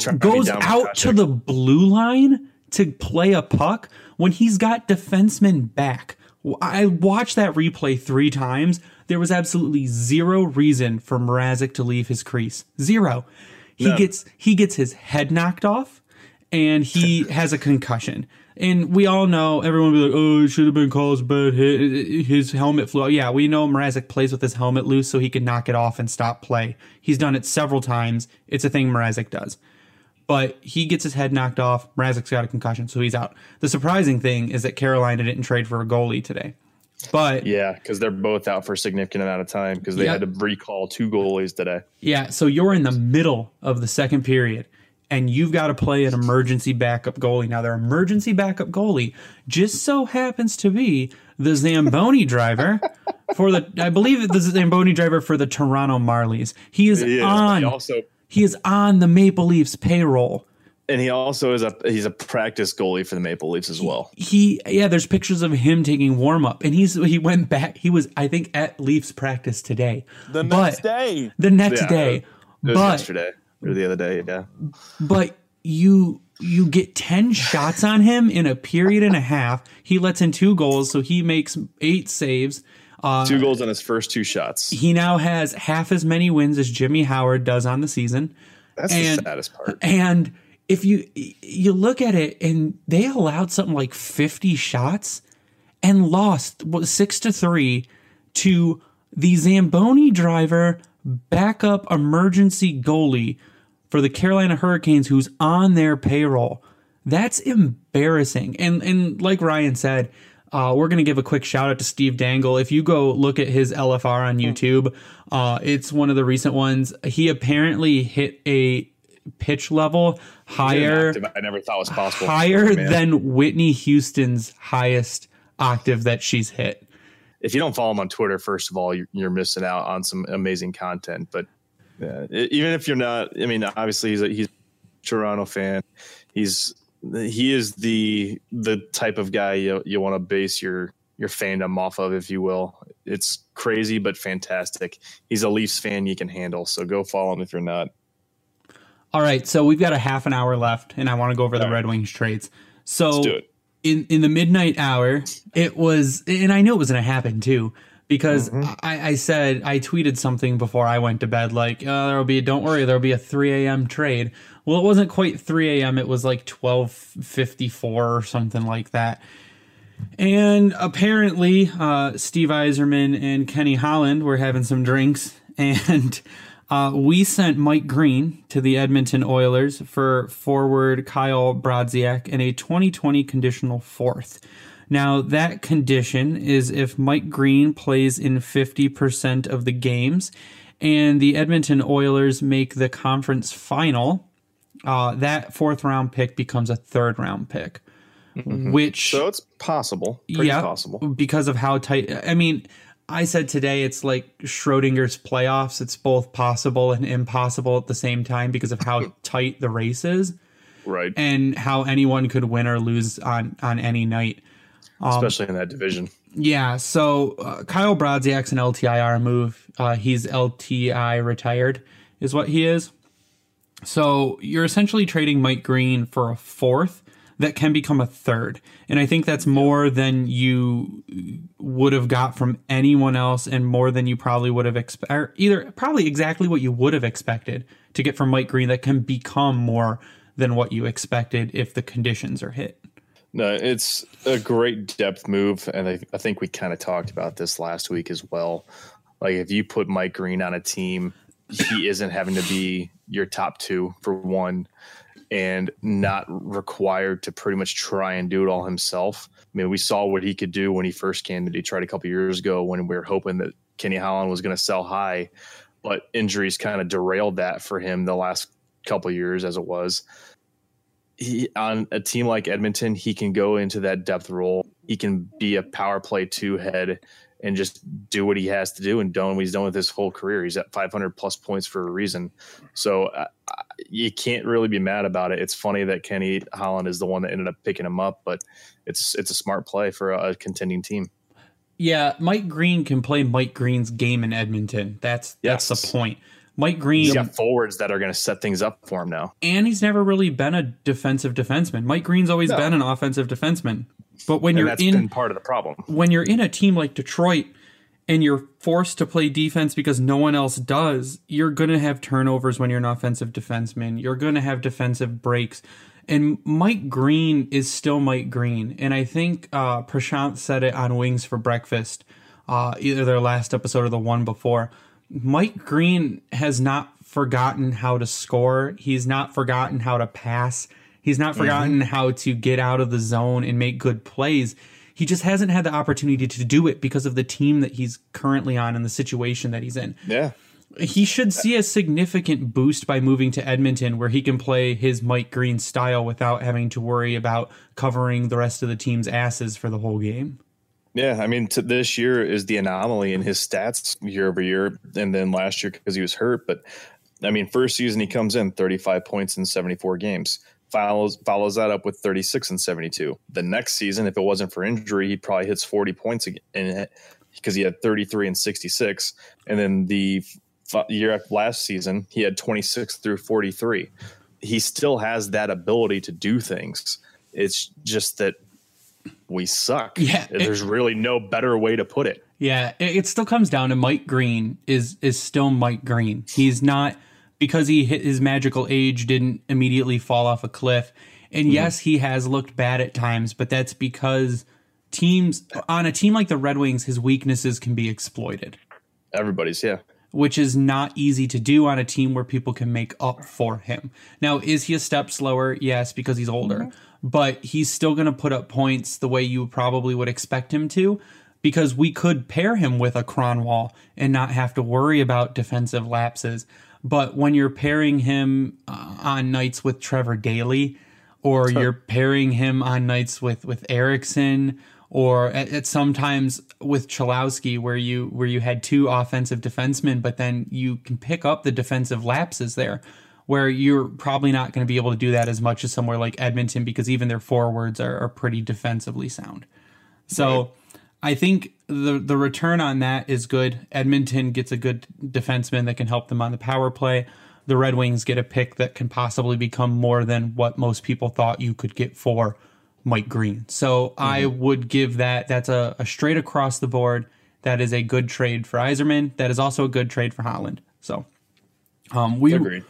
[0.00, 5.72] Trying goes out to the blue line to play a puck when he's got defensemen
[5.72, 6.16] back.
[6.60, 8.80] I watched that replay three times.
[9.06, 12.64] There was absolutely zero reason for Mrazek to leave his crease.
[12.80, 13.24] Zero.
[13.76, 13.96] He No.
[13.96, 16.02] gets he gets his head knocked off
[16.50, 18.26] and he has a concussion.
[18.58, 22.24] And we all know everyone be like, "Oh, it should have been Call's bad hit.
[22.26, 25.28] His helmet flew." out." Yeah, we know Mrazek plays with his helmet loose so he
[25.28, 26.76] can knock it off and stop play.
[27.00, 28.28] He's done it several times.
[28.48, 29.58] It's a thing Mrazek does.
[30.26, 31.94] But he gets his head knocked off.
[31.96, 33.34] Mrazek's got a concussion, so he's out.
[33.60, 36.54] The surprising thing is that Carolina didn't trade for a goalie today.
[37.12, 40.12] But Yeah, because they're both out for a significant amount of time because they Yeah.
[40.12, 41.82] had to recall two goalies today.
[42.00, 44.66] Yeah, so you're in the middle of the second period
[45.10, 47.48] and you've got to play an emergency backup goalie.
[47.48, 49.14] Now, their emergency backup goalie
[49.48, 52.80] just so happens to be the Zamboni driver
[53.34, 56.54] for the, I believe the Zamboni driver for the Toronto Marlies.
[56.70, 57.22] He is He is.
[57.24, 60.46] on, He also he is on the Maple Leafs payroll.
[60.88, 64.10] and he also is a he's a practice goalie for the Maple Leafs as well.
[64.16, 67.90] He, yeah, there's pictures of him taking warm up and he's, he went back, he
[67.90, 70.04] was, I think, at Leafs practice today.
[70.32, 71.30] The But- next day.
[71.38, 72.14] The next Yeah, day.
[72.16, 72.24] It
[72.64, 73.30] was but, yesterday
[73.62, 74.22] or the other day.
[74.26, 74.44] Yeah,
[75.00, 79.98] but you you get 10 shots on him in a period and a half he
[79.98, 82.62] lets in two goals so he makes eight saves
[83.02, 84.68] uh, two goals on his first two shots.
[84.70, 88.32] he now has half as many wins as jimmy howard does on the season
[88.76, 89.78] That's and- the saddest part.
[89.82, 90.30] and
[90.68, 95.22] if you you look at it and they allowed something like 50 shots
[95.82, 97.86] and lost what, 6 to 3
[98.34, 98.82] to
[99.16, 103.38] the Zamboni driver backup emergency goalie
[103.90, 106.62] for the Carolina Hurricanes who's on their payroll.
[107.04, 108.56] That's embarrassing.
[108.56, 110.10] And and like Ryan said,
[110.52, 112.56] uh, we're going to give a quick shout out to Steve Dangle.
[112.58, 114.94] If you go look at his LFR on YouTube,
[115.30, 116.92] uh, it's one of the recent ones.
[117.04, 118.90] He apparently hit a
[119.38, 122.28] pitch level higher I never thought was possible.
[122.28, 122.90] higher Man.
[122.90, 126.85] than Whitney Houston's highest octave that she's hit.
[127.46, 130.02] If you don't follow him on Twitter, first of all, you're, you're missing out on
[130.02, 131.28] some amazing content.
[131.30, 131.46] But
[132.00, 135.82] yeah, even if you're not, I mean, obviously he's a, he's a Toronto fan.
[136.34, 136.74] He's
[137.14, 141.78] he is the the type of guy you you want to base your your fandom
[141.78, 142.76] off of, if you will.
[143.04, 144.98] It's crazy but fantastic.
[145.30, 146.66] He's a Leafs fan you can handle.
[146.66, 147.90] So go follow him if you're not.
[149.12, 151.44] All right, so we've got a half an hour left, and I want to go
[151.44, 151.76] over the All right.
[151.76, 152.50] Red Wings trades.
[152.84, 153.50] So Let's do it.
[153.90, 155.22] In in the midnight hour,
[155.54, 157.72] it was, and I knew it was going to happen too,
[158.08, 158.72] because Mm-hmm.
[158.82, 162.40] I, I said I tweeted something before I went to bed, like uh, there'll be,
[162.40, 163.86] don't worry, there'll be a 3 a.m.
[163.86, 164.32] trade.
[164.64, 165.98] Well, it wasn't quite 3 a.m.
[165.98, 169.20] It was like 12:54 or something like that.
[170.18, 176.20] And apparently, uh, Steve Yzerman and Kenny Holland were having some drinks, and
[176.68, 182.52] uh, we sent Mike Green to the Edmonton Oilers for forward Kyle Brodziak and a
[182.52, 184.40] 2020 conditional fourth.
[184.88, 190.30] Now, that condition is if Mike Green plays in 50% of the games
[190.80, 194.28] and the Edmonton Oilers make the conference final,
[194.84, 197.80] uh, that fourth round pick becomes a third round pick,
[198.34, 200.22] which So it's possible.
[200.32, 200.98] Pretty yeah, possible.
[200.98, 202.10] because of how tight.
[202.26, 202.66] I mean,
[203.08, 205.80] I said today it's like Schrodinger's playoffs.
[205.80, 210.04] It's both possible and impossible at the same time because of how tight the race
[210.04, 210.34] is
[210.84, 211.12] Right.
[211.16, 214.40] and how anyone could win or lose on on any night.
[215.02, 216.08] Especially in that division.
[216.34, 219.66] Yeah, so uh, Kyle Brodziak's an LTIR move.
[219.78, 221.82] Uh, he's LTI retired,
[222.20, 222.90] is what he is.
[223.84, 227.02] So you're essentially trading Mike Green for a fourth
[227.38, 228.60] that can become a third.
[228.88, 231.04] And I think that's more than you
[231.58, 235.32] would have got from anyone else and more than you probably would have expected.
[235.36, 239.00] Either probably exactly what you would have expected to get from Mike Green that can
[239.00, 240.00] become more
[240.36, 242.80] than what you expected if the conditions are hit.
[243.32, 247.36] No, it's a great depth move, and I, I think we kind of talked about
[247.36, 248.64] this last week as well.
[249.20, 251.12] Like if you put Mike Green on a team,
[251.50, 254.66] he isn't having to be your top two for one,
[255.30, 259.28] and not required to pretty much try and do it all himself.
[259.32, 261.86] I mean, we saw what he could do when he first came to Detroit a
[261.86, 265.30] couple years ago when we were hoping that Kenny Holland was going to sell high,
[265.82, 268.50] but injuries kind of derailed that for him the last
[268.86, 270.04] couple years as it was
[271.16, 274.66] he on a team like Edmonton, he can go into that depth role.
[274.86, 277.00] He can be a power play two head
[277.42, 279.90] and just do what he has to do and done what he's done with his
[279.90, 280.44] whole career.
[280.44, 282.32] He's at 500 plus points for a reason.
[282.74, 283.26] So uh,
[283.88, 285.38] you can't really be mad about it.
[285.38, 288.40] It's funny that Kenny Holland is the one that ended up picking him up, but
[288.86, 291.10] it's it's a smart play for a, a contending team.
[291.78, 294.98] Yeah, Mike Green can play Mike Green's game in Edmonton.
[295.02, 295.82] That's that's Yes.
[295.82, 296.18] the point.
[296.56, 299.34] Mike Green He's got forwards that are going to set things up for him now.
[299.42, 301.84] and he's never really been a defensive defenseman.
[301.84, 302.56] Mike Green's always No.
[302.56, 303.84] been an offensive defenseman.
[304.26, 305.76] But when And you're that's in been part of the problem.
[305.86, 307.44] when you're in a team like Detroit
[308.08, 312.00] and you're forced to play defense because no one else does, you're going to have
[312.00, 314.00] turnovers when you're an offensive defenseman.
[314.00, 315.62] You're going to have defensive breaks.
[316.08, 318.76] And Mike Green is still Mike Green.
[318.78, 322.04] And I think uh, Prashant said it on Wings for Breakfast,
[322.48, 324.70] uh, either their last episode or the one before.
[325.10, 328.76] Mike Green has not forgotten how to score.
[328.78, 330.68] He's not forgotten how to pass.
[331.02, 331.88] He's not forgotten mm-hmm.
[331.88, 334.56] how to get out of the zone and make good plays.
[334.96, 337.98] He just hasn't had the opportunity to do it because of the team that he's
[338.14, 339.94] currently on and the situation that he's in.
[340.06, 340.30] Yeah.
[340.80, 345.02] He should see a significant boost by moving to Edmonton where he can play his
[345.02, 349.54] Mike Green style without having to worry about covering the rest of the team's asses
[349.54, 350.38] for the whole game.
[350.94, 355.14] Yeah, I mean, this year is the anomaly in his stats year over year, and
[355.14, 356.46] then last year because he was hurt.
[356.46, 356.62] But
[357.22, 360.38] I mean, first season he comes in 35 points in 74 games.
[360.70, 363.18] Follows follows that up with 36 and 72.
[363.30, 366.88] The next season, if it wasn't for injury, he probably hits 40 points again
[367.34, 369.14] because he had 33 and 66.
[369.46, 370.24] And then the
[370.88, 373.90] year after last season, he had 26 through 43.
[374.40, 376.98] He still has that ability to do things.
[377.32, 378.34] It's just that
[379.28, 379.98] we suck.
[379.98, 382.24] Yeah, there's really no better way to put it.
[382.38, 386.24] Yeah, it, it, still comes down to Mike Green is is still Mike Green.
[386.28, 386.96] He's not
[387.38, 390.92] because he hit his magical age didn't immediately fall off a cliff.
[391.30, 391.54] And mm-hmm.
[391.54, 394.44] yes, he has looked bad at times, but that's because
[394.90, 398.58] teams on a team like the Red Wings, his weaknesses can be exploited.
[399.12, 399.78] Everybody's, yeah.
[400.12, 403.58] Which is not easy to do on a team where people can make up for
[403.58, 403.90] him.
[404.20, 405.56] Now, is he a step slower?
[405.60, 406.60] Yes, because he's older.
[406.60, 406.78] Mm-hmm.
[407.02, 410.68] But he's still going to put up points the way you probably would expect him
[410.70, 411.00] to
[411.42, 415.86] because we could pair him with a Kronwall and not have to worry about defensive
[415.86, 416.46] lapses.
[416.86, 420.78] But when you're pairing him uh, on nights with Trevor Daley,
[421.20, 427.58] or you're pairing him on nights with with Ericsson, or at, at sometimes with Cholowski,
[427.58, 431.50] where you where you had two offensive defensemen, but then you can pick up the
[431.50, 432.80] defensive lapses there,
[433.26, 435.98] where you're probably not going to be able to do that as much as somewhere
[435.98, 439.44] like Edmonton because even their forwards are, are pretty defensively sound.
[440.06, 440.38] So.
[440.38, 440.50] Right
[441.06, 443.64] I think the the return on that is good.
[443.70, 447.06] Edmonton gets a good defenseman that can help them on the power play.
[447.46, 451.08] The Red Wings get a pick that can possibly become more than what most people
[451.08, 452.36] thought you could get for
[452.82, 453.44] Mike Green.
[453.46, 454.02] So mm-hmm.
[454.02, 457.06] I would give that that's a, a, straight across the board.
[457.42, 459.16] That is a good trade for Yzerman.
[459.16, 460.60] That is also a good trade for Holland.
[460.80, 461.06] So
[461.92, 462.64] um, we Agreed.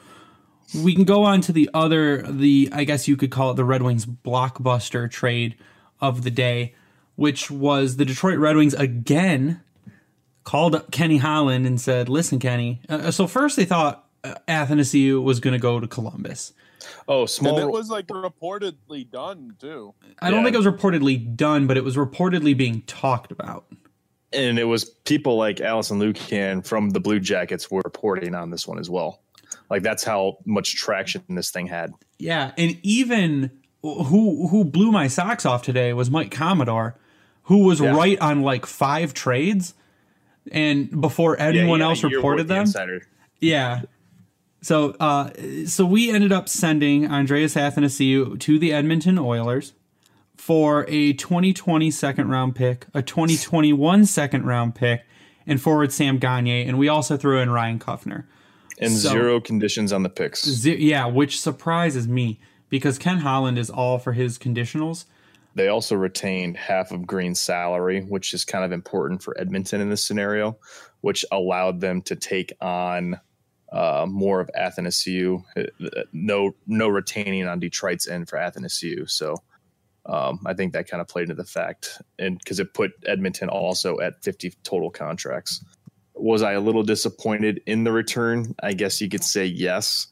[0.85, 3.64] we can go on to the other the I guess you could call it the
[3.64, 5.55] Red Wings blockbuster trade
[6.03, 6.75] of the day
[7.17, 9.61] which was the Detroit Red Wings again
[10.45, 15.23] called up Kenny Holland and said, "Listen, Kenny." Uh, so first they thought uh, Athanasiou
[15.23, 16.53] was going to go to Columbus.
[17.09, 17.59] Oh, small.
[17.59, 19.95] And it was like reportedly done too.
[20.21, 23.67] I don't think it was reportedly done, but it was reportedly being talked about.
[24.33, 28.67] And it was people like Alison Lukan from the Blue Jackets were reporting on this
[28.67, 29.21] one as well.
[29.71, 31.93] Like that's how much traction this thing had.
[32.19, 33.51] Yeah, and even
[33.83, 36.97] who who blew my socks off today was Mike Commodore
[37.47, 37.95] who was yeah.
[37.95, 39.75] right on like five trades,
[40.51, 42.67] and before anyone yeah, yeah, else reported them.
[42.67, 43.01] The
[43.41, 43.83] yeah.
[44.63, 45.31] So, uh,
[45.67, 49.75] so we ended up sending Andreas Athanasiou to the Edmonton Oilers
[50.35, 55.05] for a 2020 second round pick, a 2021 second round pick,
[55.47, 58.25] and forward Sam Gagner, and we also threw in Ryan Kuffner.
[58.81, 60.45] And so, zero conditions on the picks.
[60.45, 65.05] Ze- yeah, which surprises me because Ken Holland is all for his conditionals.
[65.57, 69.88] They also retained half of Green's salary, which is kind of important for Edmonton in
[69.88, 70.59] this scenario,
[71.01, 73.19] which allowed them to take on
[73.73, 75.42] uh, more of Athanasiou.
[76.12, 79.09] No, no retaining on Detroit's end for Athanasiou.
[79.09, 79.37] So
[80.05, 83.49] um, I think that kind of played into the fact, and because it put Edmonton
[83.49, 85.64] also at 50 total contracts.
[86.14, 88.55] Was I a little disappointed in the return?
[88.62, 90.09] I guess you could say yes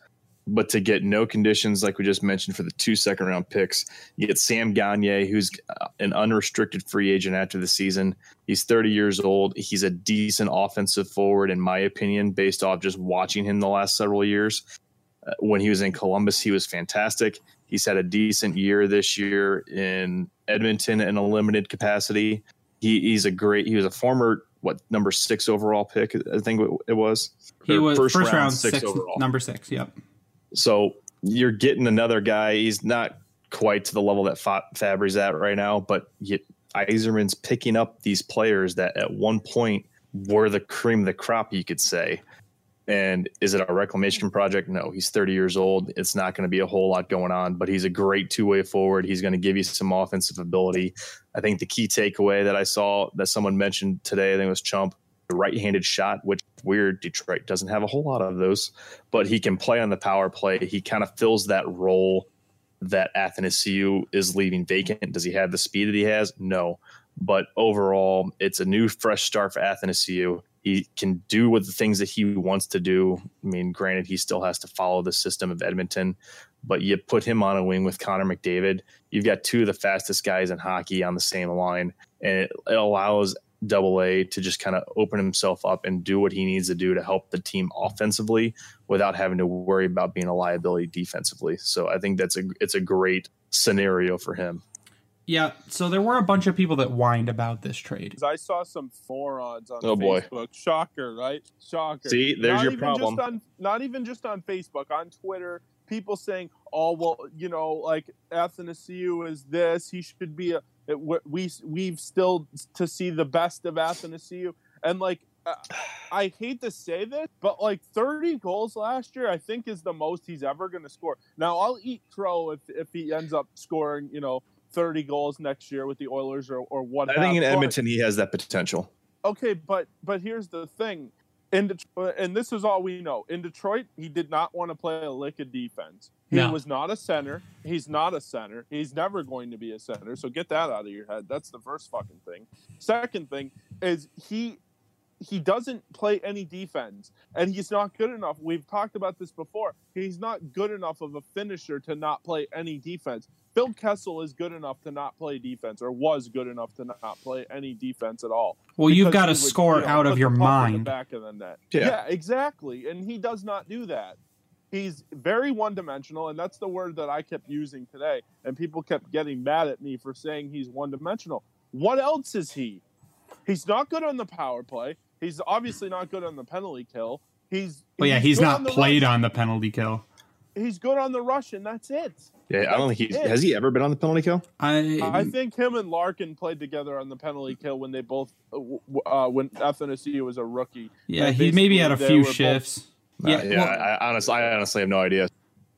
[0.46, 3.84] but to get no conditions, like we just mentioned, for the two second round picks,
[4.16, 8.14] you get Sam Gagner, who's uh, an unrestricted free agent after the season.
[8.46, 9.54] He's 30 years old.
[9.56, 13.96] He's a decent offensive forward, in my opinion, based off just watching him the last
[13.96, 14.62] several years.
[15.26, 17.38] Uh, when he was in Columbus, he was fantastic.
[17.66, 22.42] He's had a decent year this year in Edmonton in a limited capacity.
[22.80, 23.66] He, he's a great.
[23.66, 26.14] He was a former what number six overall pick?
[26.32, 27.30] I think it was.
[27.64, 29.18] He was first, first round, round six, six overall.
[29.18, 29.70] Number six.
[29.70, 29.90] Yep.
[30.54, 32.54] So you're getting another guy.
[32.54, 33.18] He's not
[33.50, 36.40] quite to the level that Fabbri's at right now, but yet
[36.74, 41.52] Yzerman's picking up these players that at one point were the cream of the crop,
[41.52, 42.20] you could say.
[42.86, 44.68] And is it a reclamation project?
[44.68, 45.90] No, he's 30 years old.
[45.96, 48.44] It's not going to be a whole lot going on, but he's a great two
[48.44, 49.06] way forward.
[49.06, 50.94] He's going to give you some offensive ability.
[51.34, 54.50] I think the key takeaway that I saw that someone mentioned today, I think it
[54.50, 54.94] was Chump,
[55.32, 58.72] right-handed shot, which weird Detroit doesn't have a whole lot of those,
[59.10, 60.58] but he can play on the power play.
[60.58, 62.28] He kind of fills that role
[62.80, 65.12] that Athanasiou is leaving vacant.
[65.12, 66.32] Does he have the speed that he has?
[66.38, 66.78] No.
[67.16, 70.42] But overall, it's a new, fresh start for Athanasiou.
[70.62, 73.18] He can do what the things that he wants to do.
[73.44, 76.16] I mean, granted, he still has to follow the system of Edmonton,
[76.64, 78.80] but you put him on a wing with Connor McDavid.
[79.10, 82.52] You've got two of the fastest guys in hockey on the same line, and it,
[82.66, 83.36] it allows
[83.66, 86.74] Double A to just kind of open himself up and do what he needs to
[86.74, 88.54] do to help the team offensively
[88.88, 91.56] without having to worry about being a liability defensively.
[91.56, 94.62] So I think that's a it's a great scenario for him.
[95.26, 98.22] Yeah, so there were a bunch of people that whined about this trade.
[98.22, 100.20] I saw some forums on Oh, boy.
[100.20, 100.48] Facebook.
[100.52, 101.40] Shocker, right?
[101.66, 102.10] Shocker.
[102.10, 103.16] See, there's not your problem.
[103.16, 107.72] Just on, not even just on Facebook, on Twitter, people saying, "Oh, well, you know,
[107.72, 109.90] like Athanasiou is this.
[109.90, 110.62] He should be a.
[110.86, 115.54] It, we we've still to see the best of Athanasiou." And like, uh,
[116.12, 119.92] I hate to say this, but like 30 goals last year, I think is the
[119.92, 121.16] most he's ever going to score.
[121.38, 124.42] Now, I'll eat crow if if he ends up scoring, you know.
[124.72, 128.00] 30 goals next year with the Oilers or, or what I think in Edmonton he
[128.00, 128.90] has that potential.
[129.24, 131.12] okay, but but here's the thing.
[131.52, 133.24] In Detroit, and this is all we know.
[133.28, 136.10] In Detroit, he did not want to play a lick of defense.
[136.34, 136.52] He No.
[136.52, 137.42] was not a center.
[137.64, 138.66] He's not a center.
[138.70, 140.16] He's never going to be a center.
[140.16, 141.26] So get that out of your head.
[141.28, 142.46] That's the first fucking thing.
[142.78, 144.58] Second thing is he
[145.20, 148.36] he doesn't play any defense and he's not good enough.
[148.42, 149.74] We've talked about this before.
[149.94, 153.28] He's not good enough of a finisher to not play any defense.
[153.54, 157.18] Phil Kessel is good enough to not play defense or was good enough to not
[157.22, 158.58] play any defense at all.
[158.76, 160.84] Well, you've got to he would, score you know, out of your the the mind.
[160.84, 161.58] back of the net.
[161.70, 161.86] Yeah.
[161.86, 162.04] Yeah.
[162.08, 162.88] exactly.
[162.88, 164.16] And he does not do that.
[164.74, 168.22] He's very one dimensional, and that's the word that I kept using today.
[168.44, 171.44] And people kept getting mad at me for saying he's one dimensional.
[171.70, 172.80] What else is he?
[173.46, 174.96] He's not good on the power play.
[175.20, 177.20] He's obviously not good on the penalty kill.
[177.50, 179.10] He's Well, yeah, he's good not on played rush.
[179.10, 180.04] on the penalty kill.
[180.56, 182.12] He's good on the rush, and that's it.
[182.48, 183.30] Yeah, I don't think he That's it.
[183.30, 184.42] has he ever been on the penalty kill.
[184.58, 188.32] I, I think him and Larkin played together on the penalty kill when they both
[188.52, 188.58] uh,
[189.06, 190.90] uh, when FNSU was a rookie.
[191.06, 192.80] yeah, he maybe had a few shifts.
[192.80, 192.90] both-
[193.22, 193.44] shifts.
[193.44, 193.64] Uh, Yeah, yeah.
[193.64, 195.28] well, I, honestly, I honestly have no idea.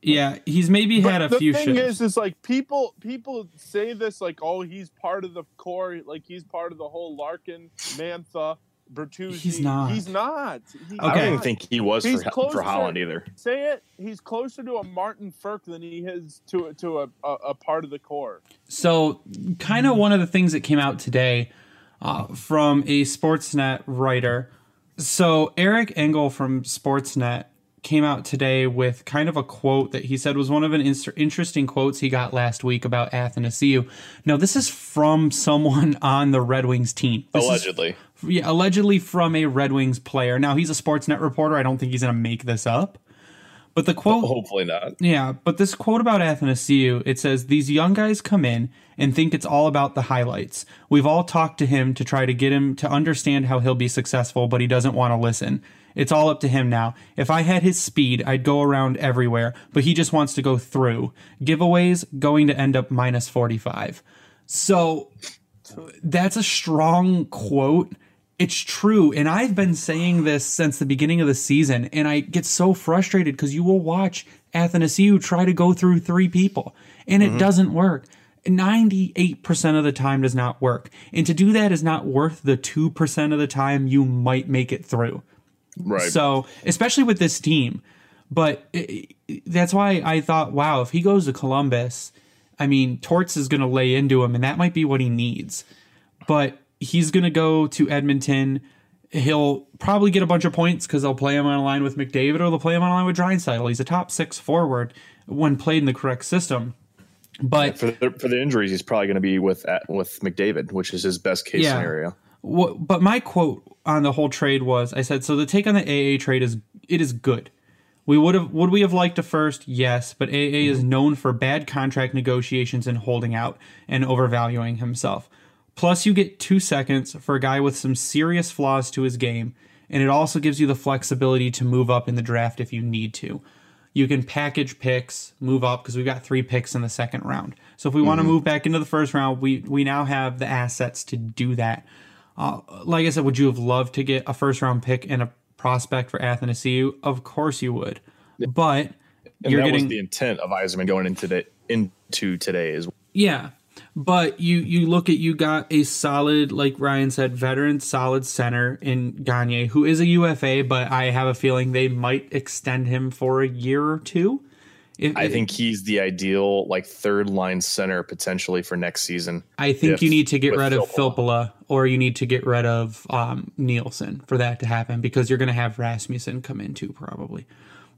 [0.01, 1.95] yeah, he's maybe But had a the few thing shifts.
[1.95, 6.23] is, is like people people say this like, oh, he's part of the core, like
[6.25, 8.57] he's part of the whole Larkin, Mantha,
[8.93, 9.33] Bertuzzi.
[9.35, 9.91] He's not.
[9.91, 10.61] He's not.
[10.89, 11.27] He's I don't Okay.
[11.27, 12.57] even think he was He's for, closer.
[12.59, 13.25] for Holland either.
[13.35, 13.83] Say it.
[13.97, 17.83] He's closer to a Martin Frk than he is to to a, a, a part
[17.83, 18.41] of the core.
[18.69, 19.21] So,
[19.59, 21.51] kind of one of the things that came out today
[22.01, 24.51] uh, from a Sportsnet writer.
[24.97, 27.45] So, Eric Engel from Sportsnet
[27.83, 30.81] came out today with kind of a quote that he said was one of an
[30.81, 33.87] inter- interesting quotes he got last week about Athanasiou.
[34.25, 37.25] Now, this is from someone on the Red Wings team.
[37.33, 37.95] This is- Allegedly.
[38.23, 40.39] yeah, allegedly from a Red Wings player.
[40.39, 41.55] Now, he's a Sportsnet reporter.
[41.55, 42.97] I don't think he's going to make this up.
[43.77, 44.93] But the quote Hopefully not.
[44.99, 49.35] yeah, but this quote about Athanasiou, it says these young guys come in and think
[49.35, 50.65] it's all about the highlights.
[50.89, 53.87] We've all talked to him to try to get him to understand how he'll be
[53.87, 55.61] successful, but he doesn't want to listen.
[55.93, 56.95] It's all up to him now.
[57.15, 60.57] If I had his speed, I'd go around everywhere, but he just wants to go
[60.57, 61.13] through.
[61.43, 64.01] Giveaways going to end up minus 45.
[64.47, 65.11] So
[66.01, 67.93] that's a strong quote.
[68.39, 69.11] It's true.
[69.13, 71.85] And I've been saying this since the beginning of the season.
[71.85, 76.29] And I get so frustrated because you will watch Athanasiou try to go through three
[76.29, 76.75] people
[77.07, 77.37] and it mm-hmm.
[77.39, 78.05] doesn't work.
[78.45, 80.89] 98% of the time does not work.
[81.11, 84.71] And to do that is not worth the 2% of the time you might make
[84.71, 85.23] it through.
[85.77, 86.11] Right.
[86.11, 87.81] So, especially with this team.
[88.29, 92.11] But i i- that's why I thought, wow, if he goes to Columbus,
[92.59, 95.09] I mean, Torts is going to lay into him, and that might be what he
[95.09, 95.63] needs.
[96.27, 98.61] But he's going to go to Edmonton.
[99.09, 101.97] He'll probably get a bunch of points because they'll play him on a line with
[101.97, 103.67] McDavid or they'll play him on a line with Draisaitl.
[103.67, 104.93] He's a top six forward
[105.25, 106.75] when played in the correct system.
[107.41, 110.93] But for the, for the injuries, he's probably going to be with with McDavid, which
[110.93, 111.73] is his best case Yeah.
[111.75, 112.15] scenario.
[112.41, 115.75] What, but my quote on the whole trade was I said so the take on
[115.75, 116.57] the AA trade is
[116.87, 117.51] it is good.
[118.05, 119.67] We would have would we have liked a first?
[119.67, 120.89] Yes, but AA is mm-hmm.
[120.89, 123.57] known for bad contract negotiations and holding out
[123.87, 125.29] and overvaluing himself.
[125.77, 129.55] Plus you get 2 seconds for a guy with some serious flaws to his game
[129.89, 132.81] and it also gives you the flexibility to move up in the draft if you
[132.81, 133.41] need to.
[133.93, 137.55] You can package picks, move up because we've got 3 picks in the second round.
[137.77, 140.39] So if we want to move back into the first round, we we now have
[140.39, 141.85] the assets to do that.
[142.37, 145.23] Uh, like I said, would you have loved to get a first round pick and
[145.23, 146.95] a prospect for Athanasiou?
[147.01, 147.99] Of course you would.
[148.39, 148.91] But
[149.43, 152.87] And you're that getting was the intent of Yzerman going into the, into today is
[153.13, 153.49] yeah.
[153.95, 158.77] But you you look at you got a solid, like Ryan said, veteran solid center
[158.81, 163.11] in Gagner, who is a UFA, but I have a feeling they might extend him
[163.11, 164.41] for a year or two.
[164.97, 169.43] If, I think he's the ideal like third line center potentially for next season.
[169.57, 171.15] I think if- you need to get rid of Filppula.
[171.15, 175.29] Filppula or you need to get rid of um, Nielsen for that to happen because
[175.29, 177.45] you're going to have Rasmussen come in too probably.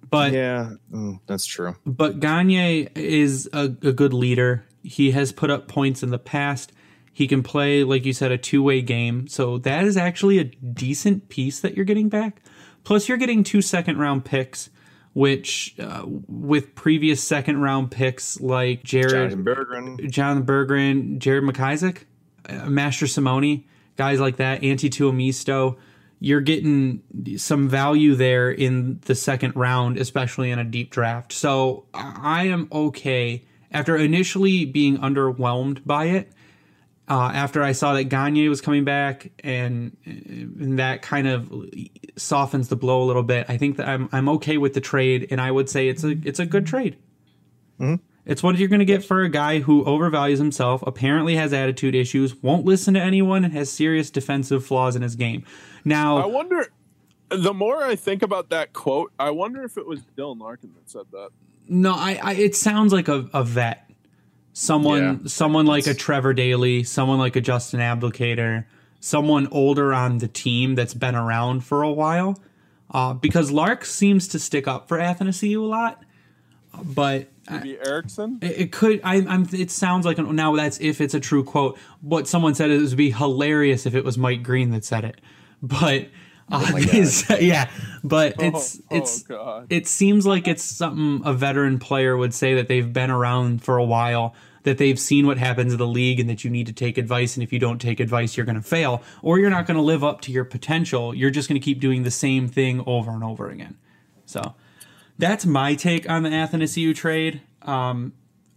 [0.10, 1.76] But Yeah, mm, that's true.
[1.86, 4.66] but Gagner is a, a good leader.
[4.84, 6.72] He has put up points in the past.
[7.12, 9.28] He can play, like you said, a two way game.
[9.28, 12.42] So that is actually a decent piece that you're getting back.
[12.86, 14.70] Plus, you're getting two second round picks,
[15.14, 20.10] which uh, with previous second round picks like Jared Jonathan Berggren.
[20.10, 22.04] Jonathan Berggren, Jared McIsaac,
[22.48, 23.66] uh, Mastrosimone,
[23.98, 25.76] guys like that, Antti Tuomisto,
[26.20, 27.02] you're getting
[27.38, 31.32] some value there in the second round, especially in a deep draft.
[31.32, 36.32] So I am okay after initially being underwhelmed by it.
[37.08, 41.52] Uh, after I saw that Gagner was coming back and, and that kind of
[42.18, 45.28] softens the blow a little bit, I think that I'm I'm okay with the trade,
[45.32, 46.98] and I would say it's a it's a good trade.
[48.30, 51.96] It's what you're going to get for a guy who overvalues himself, apparently has attitude
[51.96, 55.44] issues, won't listen to anyone, and has serious defensive flaws in his game.
[55.84, 56.68] Now, I wonder.
[57.30, 60.90] The more I think about that quote, I wonder if it was Dylan Larkin that
[60.90, 61.30] said that.
[61.68, 63.90] no, I, I it sounds like a, a vet,
[64.54, 65.18] someone, Yeah.
[65.28, 68.66] someone like a Trevor Daley, someone like a Justin Abdelkader,
[69.00, 72.40] someone older on the team that's been around for a while.
[72.92, 76.04] Uh, because Lark seems to stick up for Athanasiou a lot,
[76.84, 78.40] but Maybe Ericsson.
[78.42, 79.02] It, it could.
[79.04, 79.48] I, I'm.
[79.52, 81.78] It sounds like an, now that's if it's a true quote.
[82.02, 85.20] What someone said it would be hilarious if it was Mike Green that said it,
[85.62, 86.08] but
[86.52, 87.70] uh, it's- yeah.
[88.04, 89.68] But it's oh, it's oh god.
[89.70, 93.78] it seems like it's something a veteran player would say that they've been around for
[93.78, 94.34] a while,
[94.64, 97.36] that they've seen what happens in the league, and that you need to take advice.
[97.36, 99.84] And if you don't take advice, you're going to fail, or you're not going to
[99.84, 101.14] live up to your potential.
[101.14, 103.78] You're just going to keep doing the same thing over and over again.
[104.26, 104.56] So
[105.20, 107.42] that's my take on the Athanasiou trade.
[107.62, 108.14] Um,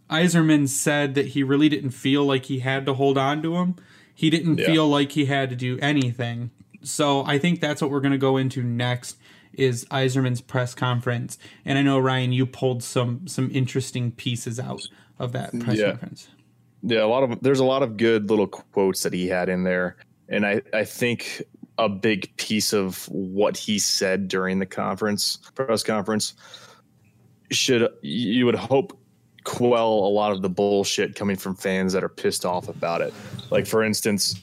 [0.08, 3.76] Yzerman said that he really didn't feel like he had to hold on to him.
[4.14, 4.66] He didn't Yeah.
[4.66, 6.50] feel like he had to do anything.
[6.82, 9.16] So I think that's what we're going to go into next
[9.52, 11.38] is Yzerman's press conference.
[11.64, 14.82] And I know Ryan, you pulled some some interesting pieces out
[15.18, 15.90] of that press Yeah.
[15.90, 16.28] conference.
[16.82, 19.62] Yeah, a lot of there's a lot of good little quotes that he had in
[19.64, 19.96] there,
[20.28, 21.42] and I I think
[21.78, 26.34] a big piece of what he said during the conference press conference
[27.50, 28.98] should you would hope
[29.44, 33.12] quell a lot of the bullshit coming from fans that are pissed off about it.
[33.50, 34.40] Like for instance,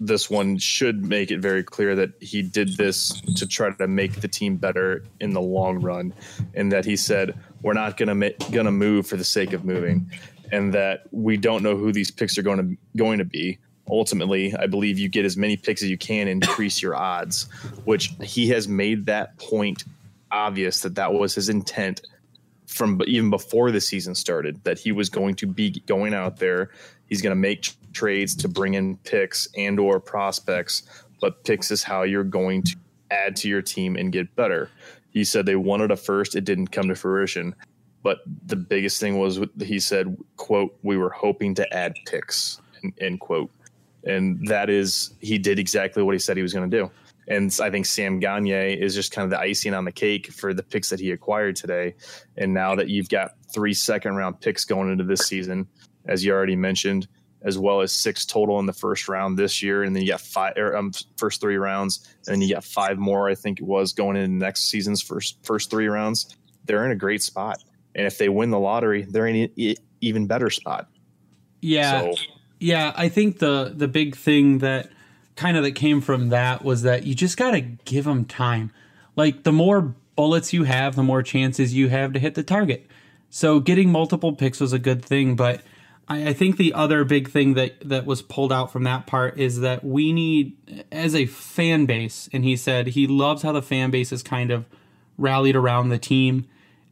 [0.00, 4.20] this one should make it very clear that he did this to try to make
[4.20, 6.14] the team better in the long run,
[6.54, 10.10] and that he said we're not gonna ma- gonna move for the sake of moving,
[10.50, 13.58] and that we don't know who these picks are going to going to be.
[13.90, 17.48] Ultimately, I believe you get as many picks as you can, increase your odds.
[17.84, 19.84] Which he has made that point
[20.30, 22.02] obvious that that was his intent
[22.66, 26.70] from even before the season started that he was going to be going out there
[27.06, 30.84] he's going to make tr- trades to bring in picks and or prospects
[31.20, 32.76] but picks is how you're going to
[33.10, 34.70] add to your team and get better
[35.10, 37.54] he said they wanted a first it didn't come to fruition
[38.04, 42.60] but the biggest thing was he said quote we were hoping to add picks
[43.00, 43.50] end quote
[44.04, 46.90] and that is he did exactly what he said he was going to do
[47.30, 50.52] and I think Sam Gagner is just kind of the icing on the cake for
[50.52, 51.94] the picks that he acquired today.
[52.36, 55.68] And now that you've got three second round picks going into this season,
[56.06, 57.06] as you already mentioned,
[57.42, 60.20] as well as six total in the first round this year, and then you got
[60.20, 63.28] five or um, first three rounds, and then you got five more.
[63.28, 66.36] I think it was going into next season's first first three rounds.
[66.64, 67.62] They're in a great spot,
[67.94, 70.88] and if they win the lottery, they're in an even better spot.
[71.62, 72.00] Yeah.
[72.00, 72.14] So
[72.60, 74.90] Yeah, I think the the big thing that
[75.34, 78.70] kind of that came from that was that you just got to give them time.
[79.16, 82.86] Like the more bullets you have, the more chances you have to hit the target.
[83.30, 85.62] So getting multiple picks was a good thing, but
[86.06, 89.38] I, I think the other big thing that that was pulled out from that part
[89.38, 90.54] is that we need
[90.92, 94.50] as a fan base, and he said he loves how the fan base is kind
[94.50, 94.66] of
[95.16, 96.46] rallied around the team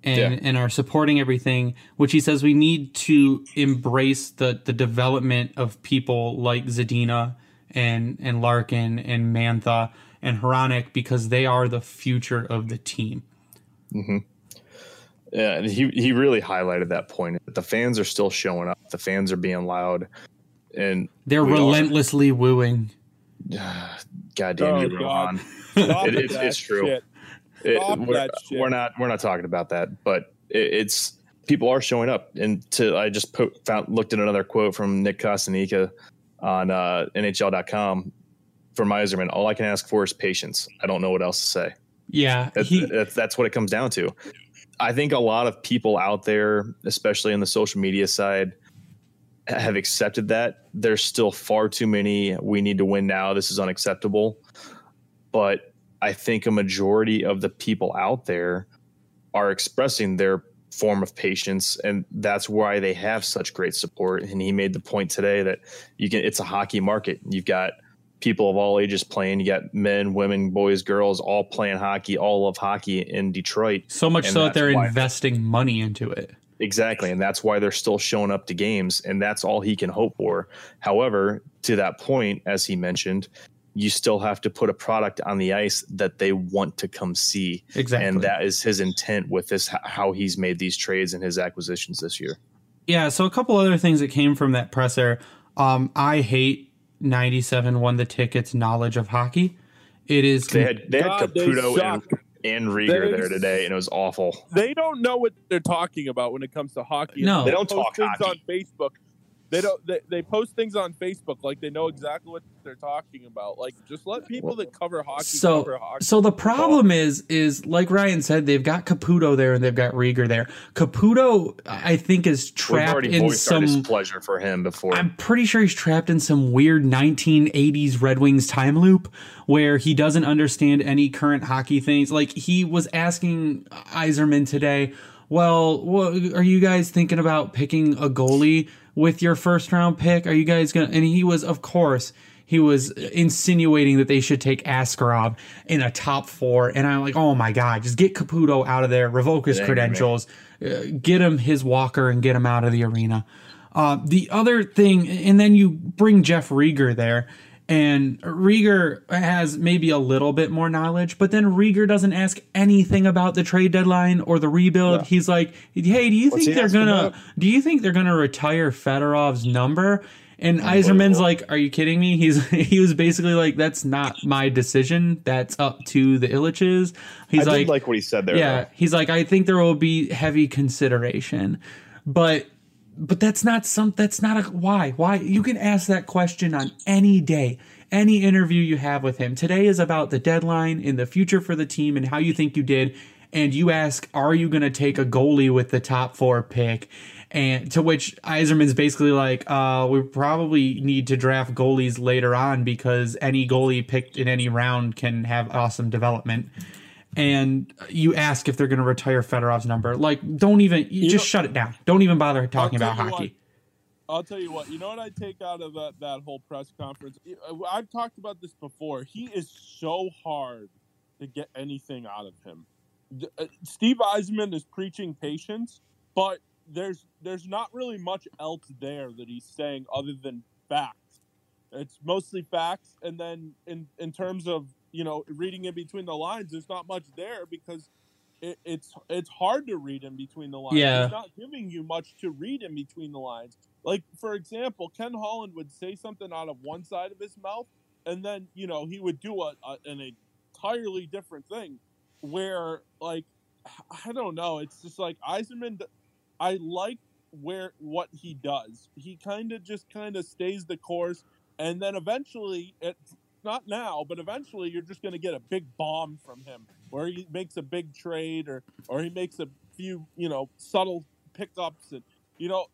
[0.05, 0.38] and Yeah.
[0.42, 5.80] and are supporting everything which he says we need to embrace the the development of
[5.82, 7.34] people like Zadina
[7.72, 9.90] and and Larkin and Mantha
[10.22, 13.22] and Hronek because they are the future of the team.
[13.94, 14.18] Mm-hmm.
[15.32, 17.42] Yeah, and he he really highlighted that point.
[17.55, 18.78] The fans are still showing up.
[18.90, 20.09] The fans are being loud,
[20.76, 22.90] and They're we all- relentlessly wooing.
[24.36, 25.01] goddamn Oh, you, God.
[25.01, 25.40] Rohan.
[25.72, 26.86] Stop It- it's- it's true.
[26.86, 27.05] shit.
[27.64, 28.59] It- we're, that shit.
[28.61, 31.14] we're not we're not talking about that, but it, it's
[31.46, 32.34] people are showing up.
[32.36, 35.90] And to I just po- found looked at another quote from Nick Cotsonika
[36.40, 38.12] on uh, NHL.com
[38.74, 39.28] for Yzerman.
[39.32, 40.68] All I can ask for is patience.
[40.82, 41.74] I don't know what else to say.
[42.11, 44.14] Yeah, That's, he that's that's what it comes down to.
[44.80, 48.52] I think a lot of people out there, especially on the social media side,
[49.48, 50.68] have accepted that.
[50.72, 52.36] There's still far too many.
[52.40, 53.34] We need to win now.
[53.34, 54.38] This is unacceptable.
[55.32, 58.66] But I think a majority of the people out there
[59.34, 64.40] are expressing their form of patience and that's why they have such great support and
[64.42, 65.61] he made the point today that
[65.96, 67.72] you can it's a hockey market you've got
[68.20, 72.44] people of all ages playing you got men women boys girls all playing hockey all
[72.44, 77.11] love hockey in detroit so much and so that they're investing money into it Exactly.
[77.11, 79.01] And that's why they're still showing up to games.
[79.01, 80.49] And that's all he can hope for.
[80.80, 83.28] However, to that point, as he mentioned,
[83.79, 87.14] you still have to put a product on the ice that they want to come
[87.14, 87.62] see.
[87.76, 91.39] exactly And that is his intent with this, how he's made these trades and his
[91.39, 92.39] acquisitions this year.
[92.89, 95.20] Yeah, so a couple other things that came from that presser.
[95.57, 99.57] Um, I hate 97 won the tickets knowledge of hockey.
[100.09, 102.20] It is They had, they had God, they Caputo and, suck.
[102.43, 104.45] and Rieger They there today, and it was awful.
[104.51, 107.22] They don't know what they're talking about when it comes to hockey.
[107.22, 107.45] No.
[107.45, 108.43] They don't post talk things hockey.
[108.49, 108.91] on Facebook.
[109.51, 109.84] They don't.
[109.86, 113.59] They, they post things on Facebook like they know exactly what they're talking about.
[113.59, 116.05] Like just let people that cover hockey so cover hockey.
[116.05, 119.94] so the problem is is like Ryan said they've got Caputo there and they've got
[119.94, 120.49] Rieger there.
[120.74, 124.94] Caputo I think is trapped already in voiced our some displeasure for him before.
[124.94, 129.12] I'm pretty sure he's trapped in some weird 1980s Red Wings time loop
[129.46, 132.12] where he doesn't understand any current hockey things.
[132.12, 134.92] Like he was asking Yzerman today,
[135.30, 138.68] "Well, what, are you guys thinking about picking a goalie
[138.99, 140.26] with your first round pick?
[140.26, 142.12] Are you guys going to?" And he was, of course,
[142.49, 145.36] he was insinuating that they should take Askarov
[145.66, 146.70] in a top four.
[146.70, 150.26] And I'm like, oh my God, just get Caputo out of there, revoke his credentials,
[150.64, 153.26] uh, get him his walker, and get him out of the arena.
[153.74, 157.28] Uh, the other thing, and then you bring Jeff Rieger there,
[157.68, 163.06] and Rieger has maybe a little bit more knowledge, but then Rieger doesn't ask anything
[163.06, 165.06] about the trade deadline or the rebuild.
[165.06, 167.08] He's like, "Hey, do you What's think they're gonna?
[167.08, 167.14] about?
[167.38, 170.02] Do you think they're gonna retire Fedorov's number?"
[170.40, 174.48] And Yzerman's like, "Are you kidding me?" He's he was basically like, "That's not my
[174.48, 175.20] decision.
[175.24, 176.94] That's up to the Ilitches."
[177.28, 178.36] He's I like, did like what he said there.
[178.36, 178.70] yeah, though.
[178.72, 181.58] he's like, I think there will be heavy consideration,
[182.06, 182.46] but
[182.99, 185.16] but that's not some that's not a why why?
[185.16, 187.59] You can ask that question on any day
[187.90, 189.34] any interview you have with him.
[189.34, 192.57] Today is about the deadline in the future for the team and how you think
[192.57, 192.94] you did.
[193.32, 196.88] And you ask are you going to take a goalie with the top four pick?
[197.30, 202.64] And to which Yzerman's basically like uh we probably need to draft goalies later on
[202.64, 206.49] because any goalie picked in any round can have awesome development
[207.18, 209.96] and you ask if they're going to retire Fedorov's number.
[209.96, 211.74] Like, don't even you just know- shut it down.
[211.84, 213.34] Don't even bother talking about hockey.
[214.08, 214.70] I'll tell you what.
[214.70, 217.18] You know what I take out of that that whole press conference?
[217.70, 219.02] I've talked about this before.
[219.02, 220.70] He is so hard
[221.20, 222.64] to get anything out of him.
[223.38, 225.82] Uh, Steve Yzerman is preaching patience,
[226.14, 231.20] but there's there's not really much else there that he's saying other than facts.
[231.72, 236.16] It's mostly facts, and then in in terms of you know reading in between the
[236.16, 237.91] lines, there's not much there because
[238.41, 240.76] it, it's it's hard to read in between the lines.
[240.76, 241.05] Yeah.
[241.05, 243.57] He's not giving you much to read in between the lines.
[243.84, 247.66] Like for example, Ken Holland would say something out of one side of his mouth,
[248.07, 250.12] and then you know he would do a, a an
[250.55, 251.78] entirely different thing.
[252.20, 253.24] Where like
[254.07, 255.80] I don't know, it's just like Yzerman.
[256.41, 256.99] I like
[257.30, 258.89] where what he does.
[258.97, 261.24] He kind of just kind of stays the course,
[261.59, 265.64] and then eventually, it's not now, but eventually, you're just going to get a big
[265.76, 270.07] bomb from him, where he makes a big trade, or or he makes a few
[270.16, 272.03] you know subtle pickups, and
[272.36, 272.66] you know.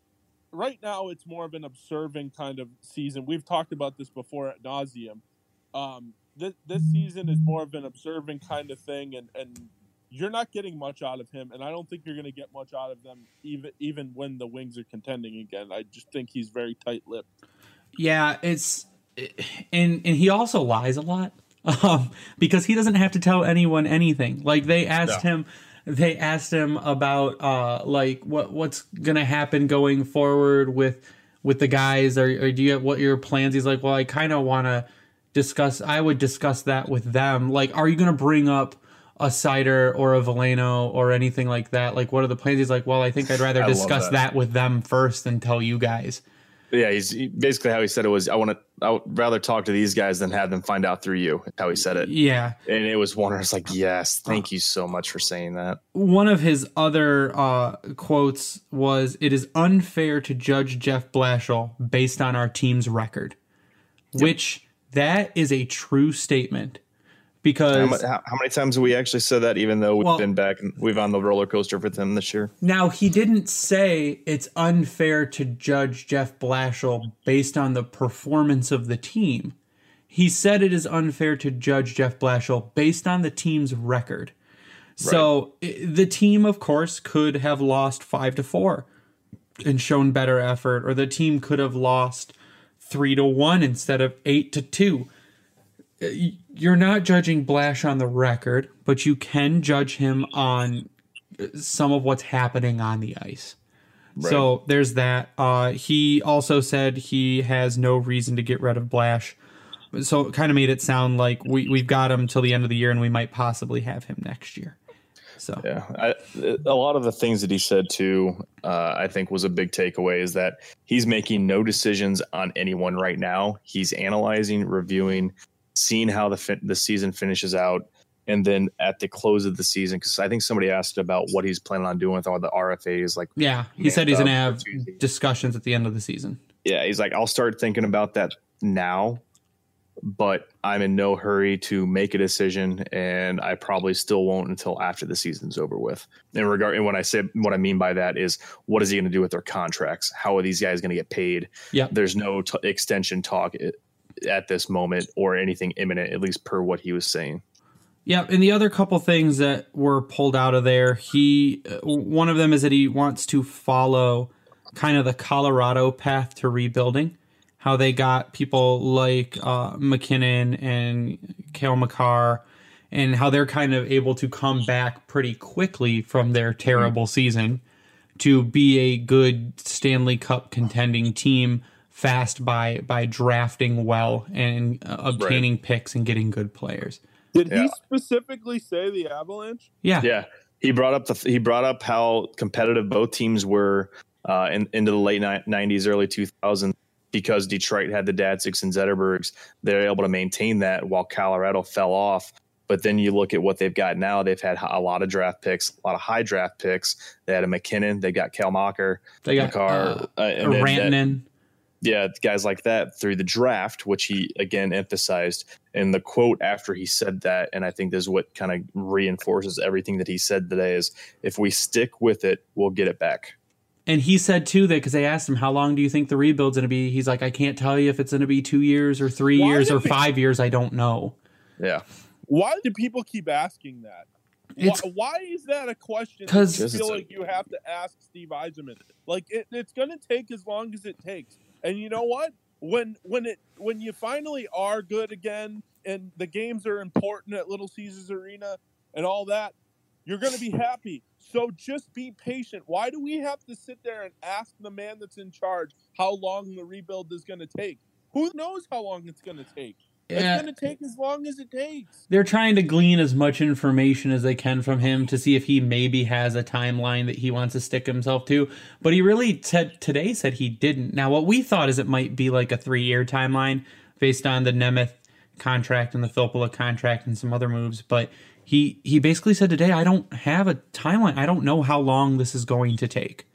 [0.51, 3.25] Right now, it's more of an observing kind of season.
[3.25, 5.19] We've talked about this before at nauseum.
[5.73, 9.67] Um, this, this season is more of an observing kind of thing, and, and
[10.09, 12.53] you're not getting much out of him, and I don't think you're going to get
[12.53, 15.73] much out of them even even when the Wings are contending again.
[15.73, 17.43] I just think he's very tight-lipped.
[17.97, 18.85] Yeah, it's
[19.71, 21.33] and and he also lies a lot
[21.83, 24.41] um, because he doesn't have to tell anyone anything.
[24.43, 25.29] Like they asked No.
[25.31, 25.45] him,
[25.85, 31.09] they asked him about uh like what what's gonna happen going forward with
[31.43, 33.53] with the guys or, or do you have what your plans?
[33.53, 34.85] He's like, well, I kind of want to
[35.33, 35.79] discuss.
[35.81, 37.49] I would discuss that with them.
[37.51, 38.75] Like, are you gonna bring up?
[39.17, 41.95] A Seider or a Veleno or anything like that.
[41.95, 42.57] Like, what are the plans?
[42.57, 44.11] He's like, well, I think I'd rather I discuss that.
[44.11, 46.21] that with them first than tell you guys.
[46.71, 48.27] Yeah, he's he, basically how he said it was.
[48.27, 48.57] I want to.
[48.81, 51.43] I would rather talk to these guys than have them find out through you.
[51.57, 53.31] How he said it, Yeah, and it was one.
[53.31, 55.79] where It's like, yes, thank you so much for saying that.
[55.93, 62.21] one of his other uh, quotes was, "It is unfair to judge Jeff Blashill based
[62.21, 63.35] on our team's record,"
[64.13, 66.79] which that is a true statement
[67.45, 69.55] because how, how, many times have we actually said that?
[69.57, 72.33] Even though we've Well- been back and we've on the roller coaster with him this
[72.33, 72.49] year.
[72.59, 78.87] Now, he didn't say it's unfair to judge Jeff Blashill based on the performance of
[78.87, 79.53] the team.
[80.07, 84.31] He said it is unfair to judge Jeff Blashill based on the team's record.
[84.95, 88.87] So i- the team, of course, could have lost five to four
[89.63, 92.33] and shown better effort, or the team could have lost
[92.79, 95.07] three to one instead of eight to two.
[96.01, 96.07] Uh,
[96.55, 100.89] Uh, You're not judging Blash on the record, but you can judge him on
[101.55, 103.55] some of what's happening on the ice.
[104.19, 105.29] So there's that.
[105.37, 109.35] Uh, he also said he has no reason to get rid of Blash.
[110.01, 112.63] So it kind of made it sound like we, we've got him till the end
[112.63, 114.77] of the year and we might possibly have him next year.
[115.37, 116.15] So Yeah, I,
[116.65, 119.71] a lot of the things that he said too, uh, I think was a big
[119.71, 123.57] takeaway is that he's making no decisions on anyone right now.
[123.63, 125.33] He's analyzing, reviewing,
[125.75, 127.87] seeing how the fin- the season finishes out,
[128.27, 131.45] and then at the close of the season, because I think somebody asked about what
[131.45, 133.15] he's planning on doing with all the RFAs.
[133.17, 134.61] Like, yeah, he said he's going to uh, have
[134.99, 136.39] discussions at the end of the season.
[136.63, 139.19] yeah, he's like, I'll start thinking about that now,
[140.01, 144.81] but I'm in no hurry to make a decision, and I probably still won't until
[144.81, 146.05] after the season's over with.
[146.33, 148.97] In regard, and when I say what I mean by that is, what is he
[148.97, 150.11] going to do with their contracts?
[150.15, 151.47] How are these guys going to get paid?
[151.71, 151.87] Yeah.
[151.91, 153.71] there's no t- extension talk i-
[154.29, 157.41] at this moment or anything imminent, at least per what he was saying.
[158.05, 162.29] Yeah, and the other couple things that were pulled out of there, he uh, one
[162.29, 164.29] of them is that he wants to follow
[164.75, 167.17] kind of the Colorado path to rebuilding.
[167.57, 172.43] How they got people like uh, MacKinnon and Cale Makar,
[172.91, 177.61] and how they're kind of able to come back pretty quickly from their terrible season
[178.19, 181.63] to be a good Stanley Cup contending team
[181.99, 186.99] fast by by drafting well and uh, obtaining picks and getting good players.
[187.33, 187.61] Did Yeah.
[187.63, 189.71] he specifically say the Avalanche?
[189.81, 190.25] Yeah, Yeah,
[190.59, 193.91] he brought up the he brought up how competitive both teams were
[194.25, 196.73] uh, in, into the late '90s, early 2000s
[197.11, 199.31] because Detroit had the Datsyuks and Zetterbergs.
[199.63, 202.33] They're able to maintain that while Colorado fell off.
[202.67, 204.21] But then you look at what they've got now.
[204.21, 207.15] They've had a lot of draft picks, a lot of high draft picks.
[207.25, 208.01] They had a MacKinnon.
[208.01, 211.21] They got Kelmacher, They got Makar, uh, uh, and that- Rantanen.
[211.85, 215.45] Yeah, guys like that through the draft, which he again emphasized.
[215.73, 218.61] And the quote after he said that, and I think this is what kind of
[218.73, 222.97] reinforces everything that he said today is if we stick with it, we'll get it
[222.99, 223.33] back.
[223.87, 226.17] And he said too that because they asked him, "How long do you think the
[226.17, 228.41] rebuild's going to be?" He's like, "I can't tell you if it's going to be
[228.41, 230.39] two years or three Why years or did they- five years.
[230.39, 231.15] I don't know."
[231.61, 231.81] Yeah.
[232.25, 234.07] Why do people keep asking that?
[234.57, 236.25] It's why, why is that a question?
[236.25, 238.77] that 'Cause- you Because feel like you have to ask Steve Yzerman.
[239.05, 241.37] Like it, it's going to take as long as it takes.
[241.63, 242.31] And you know what?
[242.59, 247.47] When when it when you finally are good again, and the games are important at
[247.47, 248.57] Little Caesars Arena
[248.93, 249.53] and all that,
[250.05, 251.03] you're going to be happy.
[251.19, 252.63] So just be patient.
[252.65, 256.13] Why do we have to sit there and ask the man that's in charge how
[256.13, 257.79] long the rebuild is going to take?
[258.13, 259.77] Who knows how long it's going to take?
[260.09, 260.35] Yeah.
[260.35, 262.05] It's going to take as long as it takes.
[262.09, 265.45] they're trying to glean as much information as they can from him to see if
[265.45, 268.47] he maybe has a timeline that he wants to stick himself to.
[268.81, 270.93] But he really said today said he didn't.
[270.93, 273.65] Now what we thought is it might be like a three year timeline
[273.97, 274.91] based on the Nemeth
[275.39, 278.11] contract and the Filppula contract and some other moves, but
[278.43, 281.17] he he basically said today I don't have a timeline.
[281.17, 283.25] I don't know how long this is going to take.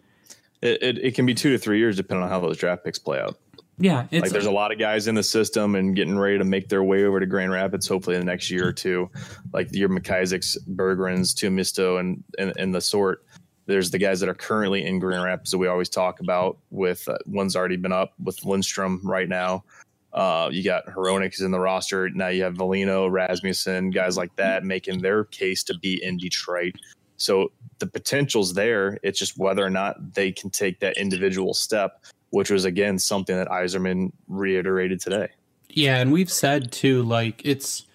[0.62, 2.98] It, it, it can be two to three years depending on how those draft picks
[2.98, 3.38] play out.
[3.80, 6.44] Yeah, it's like there's a lot of guys in the system and getting ready to
[6.44, 9.10] make their way over to Grand Rapids hopefully in the next year or two.
[9.54, 13.24] Like your McIsaacs, Berggrens, Tuomisto, and, and and the sort.
[13.64, 16.58] There's the guys that are currently in Grand Rapids that we always talk about.
[16.70, 19.64] With uh, one's already been up with Lindstrom right now.
[20.12, 22.28] Uh, you got Hronek is in the roster now.
[22.28, 26.74] You have Veleno, Rasmussen, guys like that making their case to be in Detroit.
[27.16, 28.98] So the potential's there.
[29.02, 33.36] It's just whether or not they can take that individual step which was again something
[33.36, 35.28] that Yzerman reiterated today.
[35.68, 37.86] Yeah, and we've said too, like it's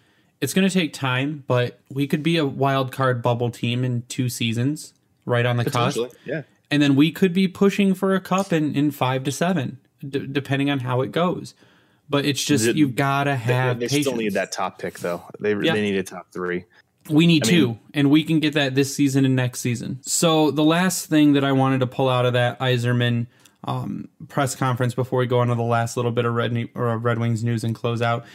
[0.41, 4.03] it's going to take time, but we could be a wild card bubble team in
[4.07, 4.93] two seasons,
[5.25, 6.43] right on the cusp, yeah.
[6.69, 10.27] and then we could be pushing for a cup in in five to seven, d-
[10.31, 11.53] depending on how it goes.
[12.09, 14.05] But it's just It- you've got to have they patience.
[14.05, 15.23] still need that top pick though.
[15.39, 15.73] They Yeah.
[15.73, 16.65] they need a top three.
[17.09, 19.99] We need I mean- two, and we can get that this season and next season.
[20.03, 23.27] So the last thing that I wanted to pull out of that Yzerman
[23.65, 26.97] um, press conference before we go into the last little bit of Red Ne- or
[26.97, 28.25] Red Wings news and close out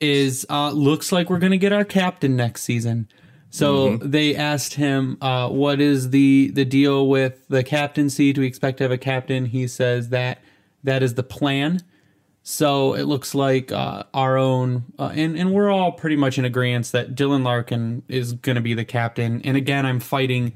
[0.00, 3.08] is uh, looks like we're going to get our captain next season.
[3.50, 8.32] So they asked him, uh, "What is the the deal with the captaincy?
[8.32, 10.42] Do we expect to have a captain?" He says that
[10.84, 11.82] that is the plan.
[12.42, 16.44] So it looks like uh, our own, uh, and and we're all pretty much in
[16.44, 19.40] agreement that Dylan Larkin is going to be the captain.
[19.42, 20.54] And again, I'm fighting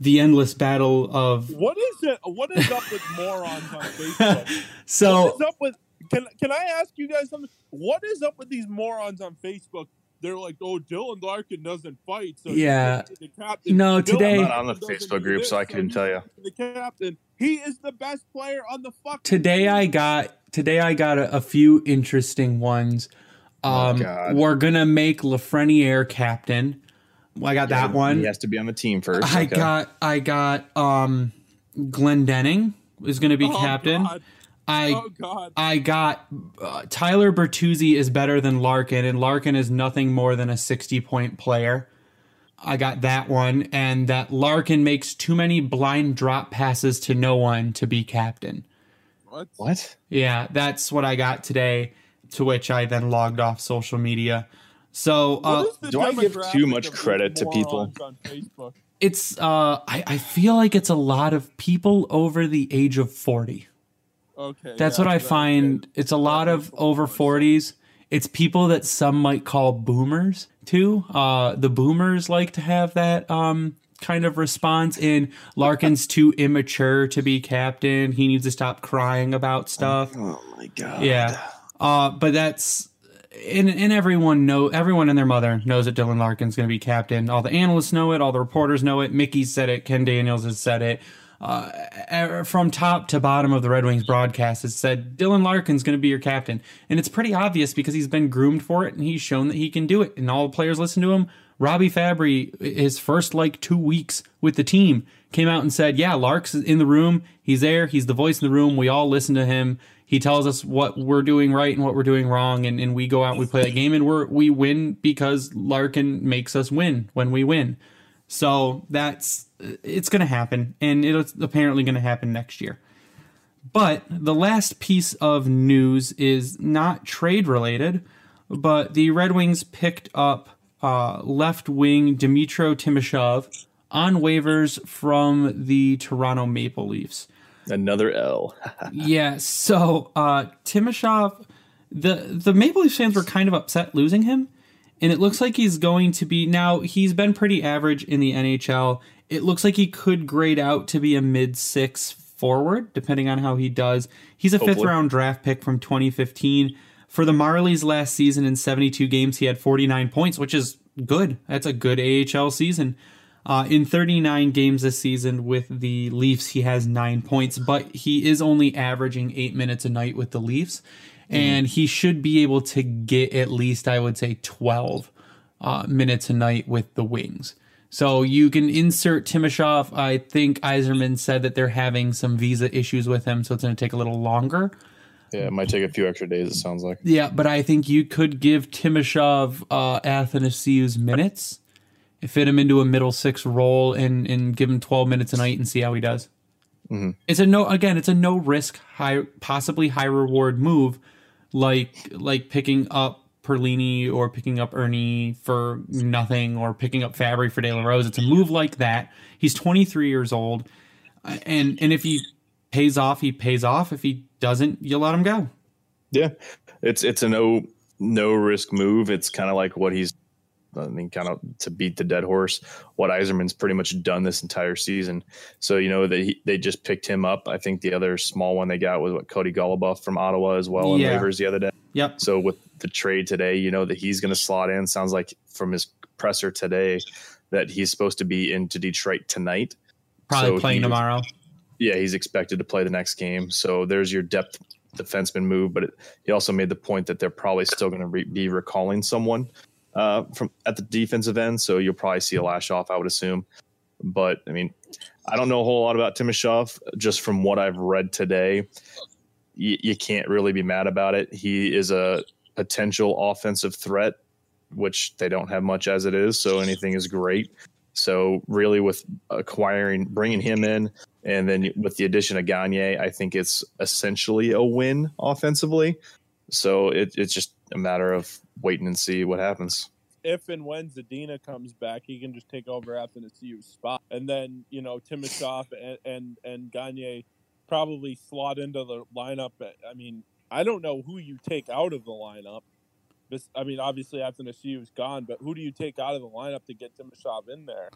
[0.00, 2.18] the endless battle of What is it?
[2.24, 4.62] What is up with morons on Facebook?
[4.86, 5.74] so what is up with?
[6.12, 7.50] Can Can I ask you guys something?
[7.70, 9.86] What is up with these morons on Facebook?
[10.20, 13.02] They're like, "Oh, Dylan Larkin doesn't fight, so Yeah.
[13.20, 15.88] the captain." No, Dylan today- I'm not on the Facebook group, this, so I couldn't
[15.88, 17.18] he tell can't The captain.
[17.36, 19.22] He is the best player on the fuck.
[19.22, 23.08] today I got today I got a, a few interesting ones.
[23.62, 24.36] Um, God.
[24.36, 26.80] we're gonna make Lafreniere captain.
[27.36, 28.18] Well, I got that one.
[28.18, 29.34] He has to be on the team first.
[29.34, 29.56] I Okay.
[29.56, 31.32] got I got um
[31.90, 32.74] Glenn Denning
[33.04, 34.04] is going to be Oh, captain.
[34.04, 34.22] God.
[34.68, 35.52] I Oh God.
[35.56, 36.26] I got
[36.60, 41.00] uh, Tyler Bertuzzi is better than Larkin and Larkin is nothing more than a 60
[41.00, 41.88] point player.
[42.66, 47.36] I got that one and that Larkin makes too many blind drop passes to no
[47.36, 48.64] one to be captain.
[49.26, 49.48] What?
[49.56, 49.96] what?
[50.08, 51.92] Yeah, that's what I got today
[52.30, 54.46] to which I then logged off social media.
[54.96, 57.78] So uh, What is the do I give too much credit to people?
[57.78, 58.74] morons On Facebook?
[59.00, 63.12] it's uh I, I feel like it's a lot of people over the age of
[63.12, 63.66] 40.
[64.38, 64.74] Okay.
[64.78, 65.86] That's yeah, what I that- find.
[65.94, 67.72] It's a lot of makes a lot over 40s.
[68.10, 71.04] It's people that some might call boomers too.
[71.10, 74.96] Uh, the boomers like to have that um, kind of response.
[74.96, 78.12] In Larkin's too immature to be captain.
[78.12, 80.12] He needs to stop crying about stuff.
[80.16, 81.02] Oh my god.
[81.02, 81.36] Yeah.
[81.80, 82.88] Uh, but that's
[83.46, 86.78] and, and everyone know everyone and their mother knows that Dylan Larkin's going to be
[86.78, 87.28] captain.
[87.28, 88.20] All the analysts know it.
[88.20, 89.12] All the reporters know it.
[89.12, 89.84] Mickey said it.
[89.84, 91.00] Ken Daniels has said it.
[91.40, 91.70] Uh,
[92.10, 95.98] er- from top to bottom of the Red Wings broadcast, has said Dylan Larkin's going
[95.98, 99.02] to be your captain, and it's pretty obvious because he's been groomed for it and
[99.02, 101.28] he's shown that he can do it, and all the players listen to him.
[101.58, 106.14] Robbie Fabbri, his first like two weeks with the team, came out and said, "Yeah,
[106.14, 107.22] Lark's in the room.
[107.42, 107.86] He's there.
[107.86, 108.76] He's the voice in the room.
[108.76, 109.78] We all listen to him.
[110.14, 113.08] He tells us what we're doing right and what we're doing wrong, and, and we
[113.08, 116.70] go out, and we play that game, and we're we win because Larkin makes us
[116.70, 117.76] win when we win.
[118.28, 122.78] So that's it's going to happen, and it's apparently going to happen next year.
[123.72, 128.04] But the last piece of news is not trade related,
[128.48, 130.48] but the Red Wings picked up
[130.80, 137.26] uh, left wing Dmytro Timashov on waivers from the Toronto Maple Leafs.
[137.68, 138.54] Another L.
[138.92, 141.44] yeah, so uh, Timashov,
[141.90, 144.48] the the Maple Leafs fans were kind of upset losing him,
[145.00, 146.80] and it looks like he's going to be now.
[146.80, 149.00] He's been pretty average in the NHL.
[149.28, 153.38] It looks like he could grade out to be a mid six forward, depending on
[153.38, 154.08] how he does.
[154.36, 156.76] He's a fifth round draft pick from 2015.
[157.08, 161.38] For the Marlies last season in 72 games, he had 49 points, which is good.
[161.48, 162.96] That's a good AHL season.
[163.46, 168.26] Uh, in 39 games this season with the Leafs, he has nine points, but he
[168.26, 170.80] is only averaging eight minutes a night with the Leafs,
[171.28, 175.10] and he should be able to get at least, I would say, 12
[175.60, 177.54] uh, minutes a night with the Wings.
[177.90, 179.96] So you can insert Timashov.
[179.96, 183.76] I think Yzerman said that they're having some visa issues with him, so it's going
[183.76, 184.72] to take a little longer.
[185.32, 186.48] Yeah, it might take a few extra days.
[186.48, 186.98] It sounds like.
[187.04, 191.60] Yeah, but I think you could give Timashov uh, Athanasiou's minutes,
[192.26, 195.58] fit him into a middle six role, and and give him twelve minutes a night
[195.58, 196.28] and see how he does.
[196.90, 197.10] Mm-hmm.
[197.26, 197.96] It's a no again.
[197.96, 200.98] It's a no risk, high possibly high reward move,
[201.52, 207.50] like like picking up Perlini or picking up Erne for nothing or picking up Fabbri
[207.52, 208.06] for De La Rose.
[208.06, 209.12] It's a move like that.
[209.38, 210.68] He's twenty three years old,
[211.24, 212.24] and and if he
[212.70, 213.92] pays off, he pays off.
[213.92, 215.48] If he doesn't, you let him go.
[216.10, 216.30] Yeah,
[216.82, 217.66] it's it's a no
[217.98, 219.10] no risk move.
[219.10, 220.12] It's kind of like what he's.
[220.76, 222.60] I mean, kind of to beat the dead horse.
[222.96, 225.24] What Yzerman's pretty much done this entire season.
[225.60, 227.48] So you know he, they just picked him up.
[227.48, 230.68] I think the other small one they got was what Cody Goloubef from Ottawa as
[230.68, 231.18] well in Yeah.
[231.18, 231.70] waivers the other day.
[231.94, 232.20] Yep.
[232.20, 234.86] So with the trade today, you know that he's going to slot in.
[234.86, 237.00] Sounds like from his presser today
[237.50, 239.76] that he's supposed to be into Detroit tonight.
[240.28, 241.20] Probably So playing tomorrow.
[241.78, 243.50] Yeah, he's expected to play the next game.
[243.50, 244.58] So there's your depth
[244.96, 245.72] defenseman move.
[245.74, 245.90] But it,
[246.24, 249.48] he also made the point that they're probably still going to re- be recalling someone
[249.94, 251.60] uh, from at the defensive end.
[251.60, 253.46] So you'll probably see a Lashoff, I would assume.
[254.02, 254.72] But I mean,
[255.26, 256.78] I don't know a whole lot about Timashov.
[256.96, 258.68] Just from what I've read today,
[259.54, 261.32] you, you can't really be mad about it.
[261.32, 262.24] He is a
[262.54, 264.14] potential offensive threat,
[264.74, 266.40] which they don't have much as it is.
[266.40, 267.50] So anything is great.
[267.94, 270.90] So really, with acquiring, bringing him in,
[271.22, 275.96] and then with the addition of Gagner, I think it's essentially a win offensively.
[276.50, 279.90] So it, it's just a matter of waiting and see what happens.
[280.22, 284.64] if and when Zadina comes back, he can just take over Athanasiou's spot, and then
[284.70, 287.22] you know Timashov and and, and Gagner
[287.68, 289.52] probably slot into the lineup.
[289.60, 292.60] I mean, I don't know who you take out of the lineup.
[293.56, 296.74] I mean, obviously Athanasiou's gone, but who do you take out of the lineup to
[296.74, 297.90] get Timashov in there?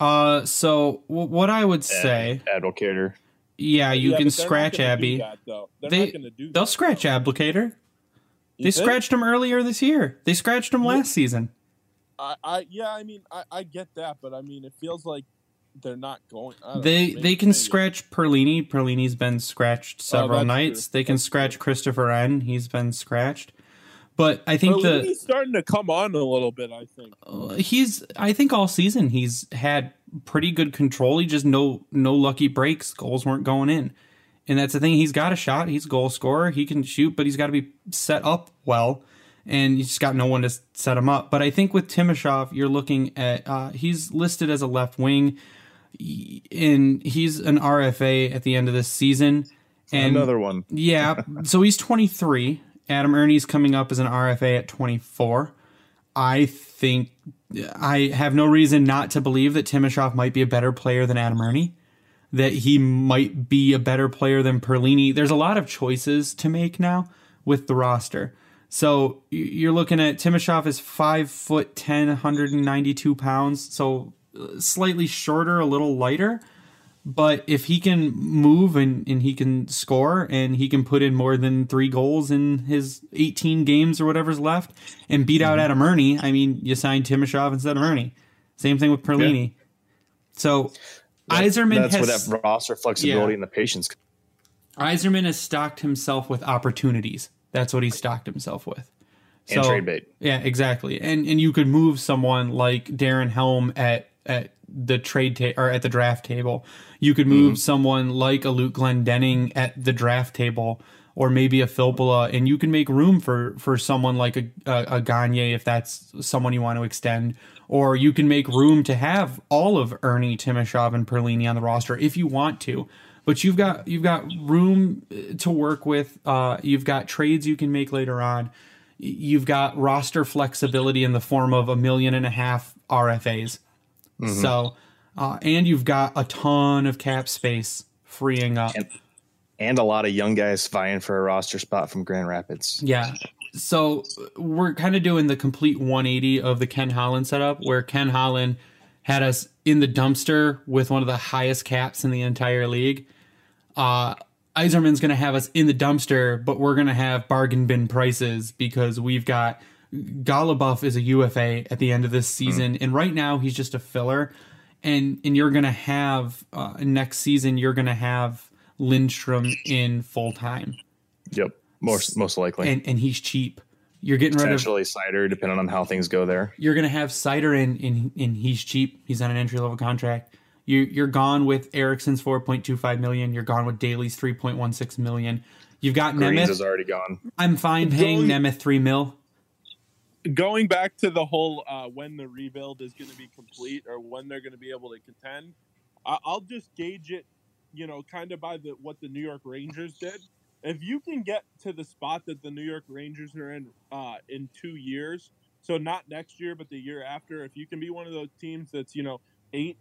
[0.00, 3.14] Uh, so w- what I would say, Abdelkader.
[3.56, 5.18] yeah, you Yeah, can but they're not scratch Abby.
[5.18, 5.38] that.
[5.46, 6.54] They're They- not going to do that.
[6.54, 7.74] They'll scratch Abdelkader.
[8.58, 8.84] You They think?
[8.84, 10.20] scratched him earlier this year.
[10.24, 11.50] They scratched him last season.
[12.18, 15.24] I, I, yeah, I mean, I, I get that, but I mean, it feels like
[15.82, 16.56] they're not going.
[16.82, 17.52] They know, they can maybe.
[17.58, 18.68] scratch Perlini.
[18.68, 20.86] Perlini's been scratched several that's nights.
[20.88, 20.92] true.
[20.92, 21.74] They can That's scratch true.
[21.74, 23.52] Christoffer Ehn He's been scratched.
[24.16, 26.70] But I think But the he's starting to come on a little bit.
[26.70, 27.14] I think.
[27.26, 29.92] uh, he's I think all season he's had
[30.24, 31.18] pretty good control.
[31.18, 32.94] He just no no lucky breaks.
[32.94, 33.92] Goals weren't going in.
[34.46, 34.94] And that's the thing.
[34.94, 35.68] He's got a shot.
[35.68, 36.50] He's a goal scorer.
[36.50, 39.02] He can shoot, but he's got to be set up well.
[39.46, 41.30] And he's just got no one to set him up.
[41.30, 45.38] But I think with Timashov, you're looking at uh, he's listed as a left wing,
[46.50, 49.46] and he's an RFA at the end of this season.
[49.92, 50.64] And Another one.
[50.70, 52.60] yeah, so he's 23.
[52.88, 55.52] Adam Erne's coming up as an RFA at 24.
[56.16, 57.10] I think
[57.78, 61.16] I have no reason not to believe that Timashov might be a better player than
[61.16, 61.74] Adam Ernie,
[62.34, 65.14] that he might be a better player than Perlini.
[65.14, 67.08] There's a lot of choices to make now
[67.44, 68.34] with the roster.
[68.68, 75.60] So you're looking at Timashov is five foot 10, 192 pounds, so uh, slightly shorter,
[75.60, 76.40] a little lighter.
[77.06, 81.14] But if he can move and, and he can score and he can put in
[81.14, 84.72] more than three goals in his 18 games or whatever's left
[85.08, 88.10] and beat out Adam Erne, I mean, you sign Timashov instead of Erne.
[88.56, 89.52] Same thing with Perlini.
[90.32, 90.72] So
[91.30, 93.34] Yzerman That's where has that roster flexibility Yeah.
[93.34, 93.88] and the patience.
[94.78, 97.30] Yzerman has stocked himself with opportunities.
[97.52, 98.90] That's what he stocked himself with.
[99.50, 100.08] And trade bait.
[100.20, 101.00] Yeah, exactly.
[101.00, 105.70] And and you could move someone like Darren Helm at at the trade ta- or
[105.70, 106.64] at the draft table.
[106.98, 107.56] You could move mm-hmm.
[107.56, 110.80] someone like a Luke Glendening at the draft table,
[111.14, 114.96] or maybe a Filppula, and you can make room for for someone like a, a
[114.96, 117.36] a Gagner if that's someone you want to extend.
[117.68, 121.62] Or you can make room to have all of Erne, Timashov, and Perlini on the
[121.62, 122.88] roster if you want to.
[123.24, 126.18] But you've got you've got room uh, to work with.
[126.26, 128.50] Uh, you've got trades you can make later on
[128.98, 133.58] you've got roster flexibility in the form of a million and a half RFAs.
[134.26, 134.76] So,
[135.18, 138.74] uh, and you've got a ton of cap space freeing up.
[139.58, 142.80] And a lot of young guys vying for a roster spot from Grand Rapids.
[142.82, 143.14] Yeah.
[143.54, 144.02] So
[144.36, 148.56] we're kind of doing the complete 180 of the Ken Holland setup, where Ken Holland
[149.02, 153.06] had us in the dumpster with one of the highest caps in the entire league.
[153.76, 154.14] Uh,
[154.56, 157.88] Yzerman's going to have us in the dumpster, but we're going to have bargain bin
[157.88, 159.60] prices because we've got
[159.92, 163.74] Goloubef is a UFA at the end of this season, and right now he's just
[163.74, 164.32] a filler.
[164.82, 170.02] And and you're going to have uh, next season you're going to have Lindstrom in
[170.02, 170.76] full time,
[171.30, 171.52] Yep.
[171.84, 172.68] Most most likely.
[172.68, 173.60] and and he's cheap.
[174.00, 176.52] You're getting rid of Potentially Seider, depending on how things go there.
[176.58, 179.02] you're gonna have Seider and and, and he's cheap.
[179.06, 180.36] He's on an entry level contract.
[180.66, 183.32] You you're gone with Ericsson's four point two five million.
[183.32, 185.42] You're gone with Daley's three point one six million.
[185.80, 186.52] You've got Greens Nemeth.
[186.52, 187.18] is already gone.
[187.38, 189.14] I'm fine paying Going- Nemeth three mil.
[190.32, 194.00] going back to the whole uh, when the rebuild is going to be complete or
[194.00, 195.52] when they're going to be able to contend,
[196.06, 197.26] I- I'll just gauge it,
[197.74, 200.20] you know, kind of by the what the New York Rangers did.
[200.64, 204.14] If you can get to the spot that the New York Rangers are in uh,
[204.30, 207.90] in two years, so not next year but the year after, if you can be
[207.90, 209.20] one of those teams that's you know
[209.52, 209.76] eight,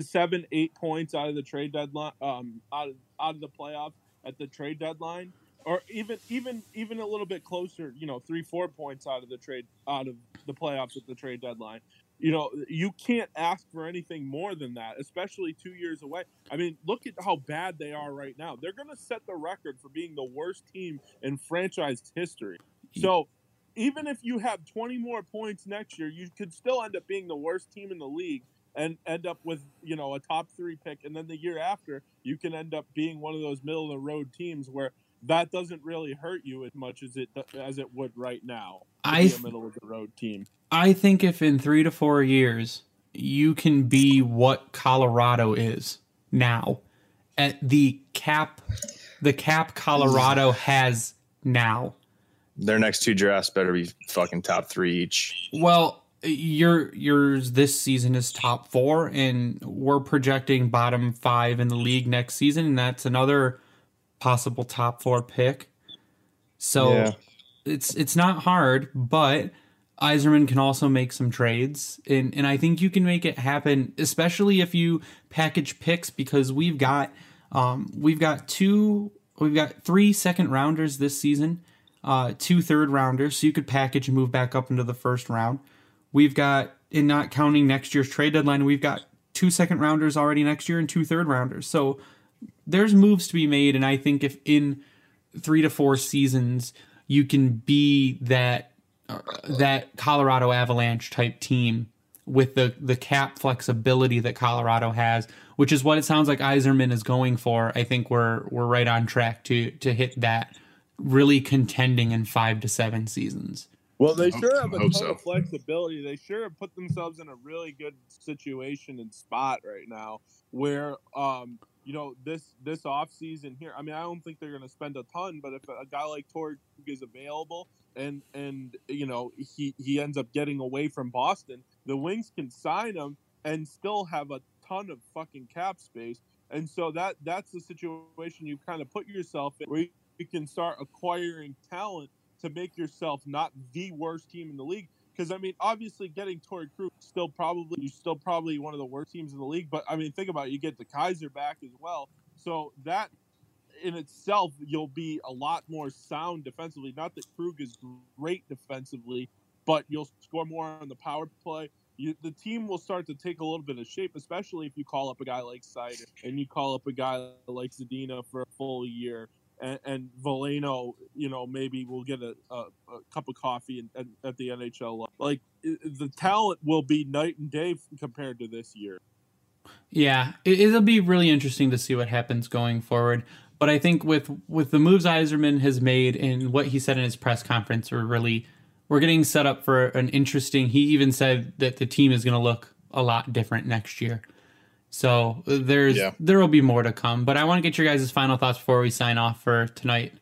[0.00, 3.94] seven, eight points out of the trade deadline, um, out of, out of the playoffs
[4.24, 5.32] at the trade deadline,
[5.64, 9.28] or even even even a little bit closer, you know, three four points out of
[9.28, 10.16] the trade out of
[10.46, 11.80] the playoffs at the trade deadline.
[12.18, 16.24] You know, you can't ask for anything more than that, especially two years away.
[16.50, 18.56] I mean, look at how bad they are right now.
[18.60, 22.58] They're going to set the record for being the worst team in franchise history.
[22.94, 23.00] Hmm.
[23.00, 23.28] So,
[23.76, 27.28] even if you have 20 more points next year, you could still end up being
[27.28, 28.42] the worst team in the league
[28.74, 32.02] and end up with, you know, a top 3 pick and then the year after,
[32.24, 34.90] you can end up being one of those middle of the road teams where
[35.24, 38.82] that doesn't really hurt you as much as it as it would right now.
[39.04, 40.46] I th- middle of the road team.
[40.70, 42.82] I think if in three to four years
[43.14, 45.98] you can be what Colorado is
[46.30, 46.80] now
[47.38, 48.60] at the cap,
[49.22, 51.14] the cap Colorado has
[51.44, 51.94] now.
[52.56, 55.50] Their next two drafts better be fucking top three each.
[55.52, 61.76] Well, your yours this season is top four, and we're projecting bottom five in the
[61.76, 63.60] league next season, and that's another
[64.20, 65.70] possible top four pick.
[66.58, 67.12] So Yeah.
[67.64, 69.50] it's it's not hard, but
[70.00, 73.92] Yzerman can also make some trades, and and I think you can make it happen,
[73.98, 77.12] especially if you package picks because we've got
[77.52, 81.62] um, we've got two we've got three second rounders this season,
[82.04, 85.28] uh, two third rounders, so you could package and move back up into the first
[85.28, 85.60] round.
[86.12, 89.02] We've got, in not counting next year's trade deadline, we've got
[89.34, 91.66] two second rounders already next year and two third rounders.
[91.66, 91.98] So
[92.68, 94.84] there's moves to be made, and I think if in
[95.40, 96.72] three to four seasons
[97.06, 98.72] you can be that
[99.08, 99.20] uh,
[99.58, 101.88] that Colorado Avalanche type team
[102.26, 106.92] with the the cap flexibility that Colorado has, which is what it sounds like Yzerman
[106.92, 107.72] is going for.
[107.74, 110.56] I think we're we're right on track to to hit that
[110.98, 113.68] really contending in five to seven seasons.
[113.98, 115.06] Well, they sure have a ton so.
[115.06, 116.04] of flexibility.
[116.04, 120.96] They sure have put themselves in a really good situation and spot right now where
[121.16, 121.58] um,
[121.88, 123.72] you know this this off season here.
[123.74, 126.04] I mean, I don't think they're going to spend a ton, but if a guy
[126.04, 127.66] like Torey is available
[127.96, 132.50] and and you know he he ends up getting away from Boston, the Wings can
[132.50, 136.20] sign him and still have a ton of fucking cap space.
[136.50, 139.86] And so that that's the situation you kind of put yourself in, where
[140.18, 142.10] you can start acquiring talent
[142.42, 144.88] to make yourself not the worst team in the league.
[145.18, 148.86] Because I mean, obviously, getting Torey Krug still probably you're still probably one of the
[148.86, 149.68] worst teams in the league.
[149.68, 152.08] But I mean, think about it, you get DeKeyser back as well.
[152.36, 153.10] So that
[153.82, 156.94] in itself, you'll be a lot more sound defensively.
[156.96, 157.76] Not that Krug is
[158.16, 159.28] great defensively,
[159.66, 161.70] but you'll score more on the power play.
[161.96, 164.84] You, the team will start to take a little bit of shape, especially if you
[164.84, 168.42] call up a guy like Seider and you call up a guy like Zadina for
[168.42, 169.28] a full year
[169.60, 174.08] and, and Veleno, you know, maybe we'll get a, a, a cup of coffee in,
[174.24, 175.06] at, the NHL.
[175.18, 178.98] Like the talent will be night and day compared to this year.
[179.90, 183.24] Yeah, it, it'll be really interesting to see what happens going forward.
[183.58, 187.04] But I think with with the moves Yzerman has made and what he said in
[187.04, 188.46] his press conference, we're really
[188.88, 190.68] we're getting set up for an interesting.
[190.68, 194.22] He even said that the team is going to look a lot different next year.
[194.90, 196.12] So there's yeah.
[196.18, 198.58] there will be more to come, but I want to get your guys' final thoughts
[198.58, 200.14] before we sign off for tonight.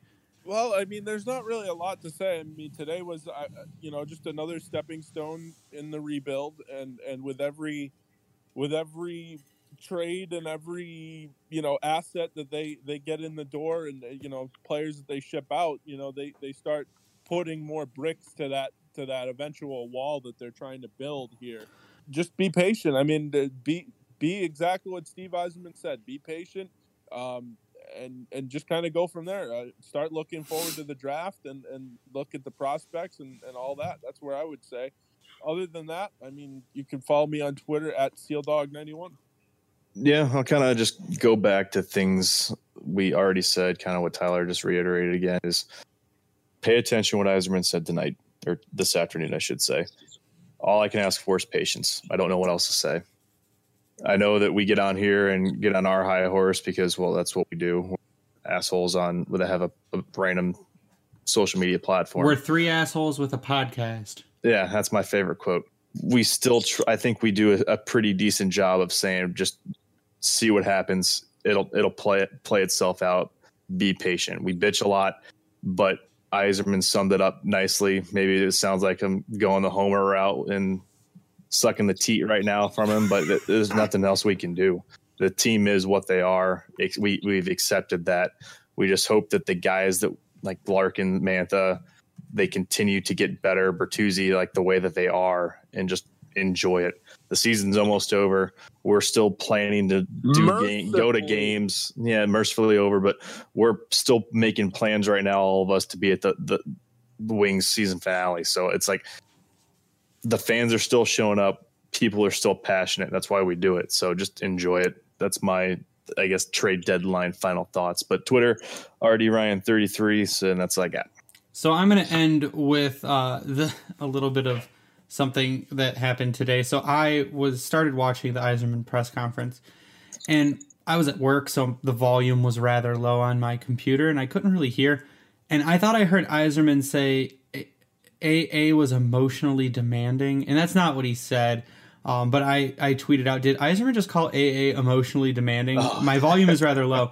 [0.44, 2.38] Well, I mean, there's not really a lot to say.
[2.38, 3.46] I mean, today was, uh,
[3.80, 7.92] you know, just another stepping stone in the rebuild, and and with every,
[8.54, 9.40] with every
[9.80, 14.28] trade and every you know asset that they they get in the door, and you
[14.28, 16.88] know players that they ship out, you know, they they start
[17.24, 21.64] putting more bricks to that to that eventual wall that they're trying to build here.
[22.08, 22.96] Just be patient.
[22.96, 23.30] I mean,
[23.64, 23.88] be
[24.18, 26.04] be exactly what Steve Yzerman said.
[26.04, 26.70] Be patient,
[27.12, 27.56] um,
[27.96, 29.52] and and just kind of go from there.
[29.52, 33.56] Uh, start looking forward to the draft and and look at the prospects and and
[33.56, 33.98] all that.
[34.02, 34.92] That's where I would say.
[35.46, 39.10] Other than that, I mean, you can follow me on Twitter at SealDog91.
[39.94, 42.54] Yeah, I'll kind of just go back to things
[42.84, 43.78] we already said.
[43.78, 45.66] Kind of what Tyler just reiterated again is
[46.60, 49.86] pay attention what Yzerman said tonight or this afternoon, I should say.
[50.58, 52.02] All I can ask for is patience.
[52.10, 53.02] I don't know what else to say.
[54.04, 57.12] I know that we get on here and get on our high horse because, well,
[57.12, 57.80] that's what we do.
[57.80, 57.96] We're
[58.52, 60.54] assholes on that have a, a, random
[61.24, 62.26] social media platform.
[62.26, 64.22] We're three assholes with a podcast.
[64.42, 65.64] Yeah, that's my favorite quote.
[66.02, 69.58] We still, tr- I think we do a, a pretty decent job of saying just
[70.20, 71.24] see what happens.
[71.44, 73.32] It'll it'll play play itself out.
[73.76, 74.42] Be patient.
[74.42, 75.22] We bitch a lot,
[75.62, 75.98] but
[76.32, 78.04] Yzerman summed it up nicely.
[78.12, 80.80] Maybe it sounds like I'm going the Homer route and
[81.56, 84.82] sucking the teat right now from him, but there's nothing else we can do.
[85.18, 86.66] The team is what they are.
[86.98, 88.32] We we've accepted that.
[88.76, 91.80] We just hope that the guys that like Larkin, Mantha,
[92.32, 93.72] they continue to get better.
[93.72, 97.02] Bertuzzi, like the way that they are, and just enjoy it.
[97.28, 98.52] The season's almost over.
[98.82, 100.02] We're still planning to
[100.34, 101.92] do game, go to games.
[101.96, 103.16] Yeah, mercifully over, but
[103.54, 106.58] we're still making plans right now, all of us, to be at the the,
[107.18, 108.44] the Wings season finale.
[108.44, 109.06] So it's like
[110.26, 111.66] the fans are still showing up.
[111.92, 113.10] People are still passionate.
[113.10, 113.92] That's why we do it.
[113.92, 115.02] So just enjoy it.
[115.18, 115.78] That's my,
[116.18, 118.02] I guess, trade deadline final thoughts.
[118.02, 118.58] But Twitter,
[119.02, 120.26] RD Ryan 33.
[120.26, 121.08] So that's all I got.
[121.52, 124.68] So I'm going to end with uh, the, a little bit of
[125.08, 126.62] something that happened today.
[126.62, 129.60] So I was started watching the Yzerman press conference,
[130.28, 134.20] and I was at work, so the volume was rather low on my computer, and
[134.20, 135.06] I couldn't really hear.
[135.48, 137.38] And I thought I heard Yzerman say
[138.22, 141.64] AA was emotionally demanding, and that's not what he said.
[142.04, 145.78] Um, but I, I tweeted out, did Yzerman just call AA emotionally demanding?
[145.80, 146.00] Oh.
[146.00, 147.10] My volume is rather low.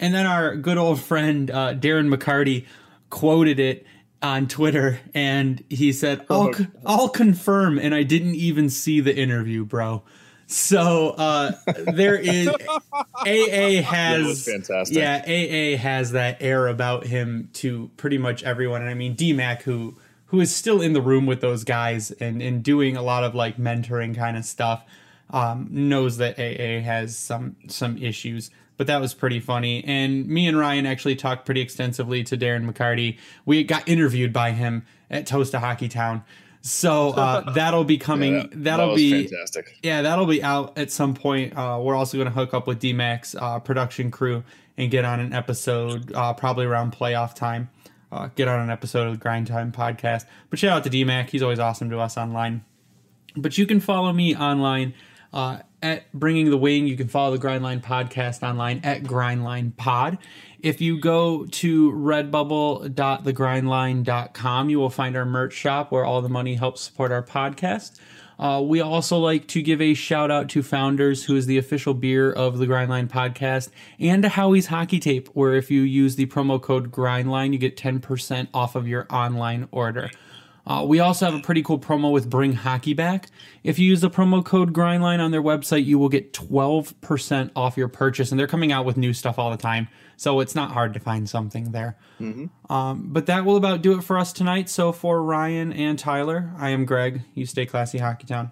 [0.00, 2.66] And then our good old friend uh, Darren McCarty
[3.08, 3.86] quoted it
[4.20, 6.66] on Twitter, and he said, "I'll, oh.
[6.84, 10.02] I'll confirm." And I didn't even see the interview, bro.
[10.46, 11.52] So uh,
[11.94, 14.96] there is AA has fantastic.
[14.96, 18.82] Yeah, AA has that air about him to pretty much everyone.
[18.82, 19.96] And I mean, DMAC, who
[20.32, 23.34] who is still in the room with those guys and, and doing a lot of
[23.36, 24.82] like mentoring kind of stuff,
[25.30, 28.50] um, knows that AA has some some issues.
[28.76, 29.84] but that was pretty funny.
[29.84, 33.18] And me and Ryan actually talked pretty extensively to Darren McCarty.
[33.44, 36.24] We got interviewed by him at Toast to Hockey Town.
[36.62, 38.34] So uh, that'll be coming.
[38.34, 39.78] Yeah, that- that'll that be fantastic.
[39.82, 41.56] yeah, that'll be out at some point.
[41.56, 44.42] Uh, we're also going to hook up with DMAX uh, production crew
[44.78, 47.68] and get on an episode uh, probably around playoff time.
[48.12, 50.26] Uh, get on an episode of the Grind Time podcast.
[50.50, 51.30] But shout out to DMAC.
[51.30, 52.62] He's always awesome to us online.
[53.34, 54.92] But you can follow me online
[55.32, 56.86] uh, at Bringing the Wing.
[56.86, 60.18] You can follow the Grindline podcast online at Grindline Pod.
[60.60, 66.56] If you go to redbubble.thegrindline.com, you will find our merch shop where all the money
[66.56, 67.98] helps support our podcast.
[68.42, 71.94] Uh, we also like to give a shout out to Founders, who is the official
[71.94, 73.68] beer of the Grindline podcast,
[74.00, 77.76] and to Howie's Hockey Tape, where if you use the promo code Grindline, you get
[77.76, 80.10] 10% off of your online order.
[80.66, 83.28] Uh, we also have a pretty cool promo with Bring Hockey Back.
[83.62, 87.76] If you use the promo code Grindline on their website, you will get 12% off
[87.76, 88.32] your purchase.
[88.32, 89.86] And they're coming out with new stuff all the time.
[90.16, 91.96] So it's not hard to find something there.
[92.70, 94.68] Um, but that will about do it for us tonight.
[94.68, 97.22] So for Ryan and Tyler, I am Greg.
[97.34, 98.50] You stay classy, Hockey Town.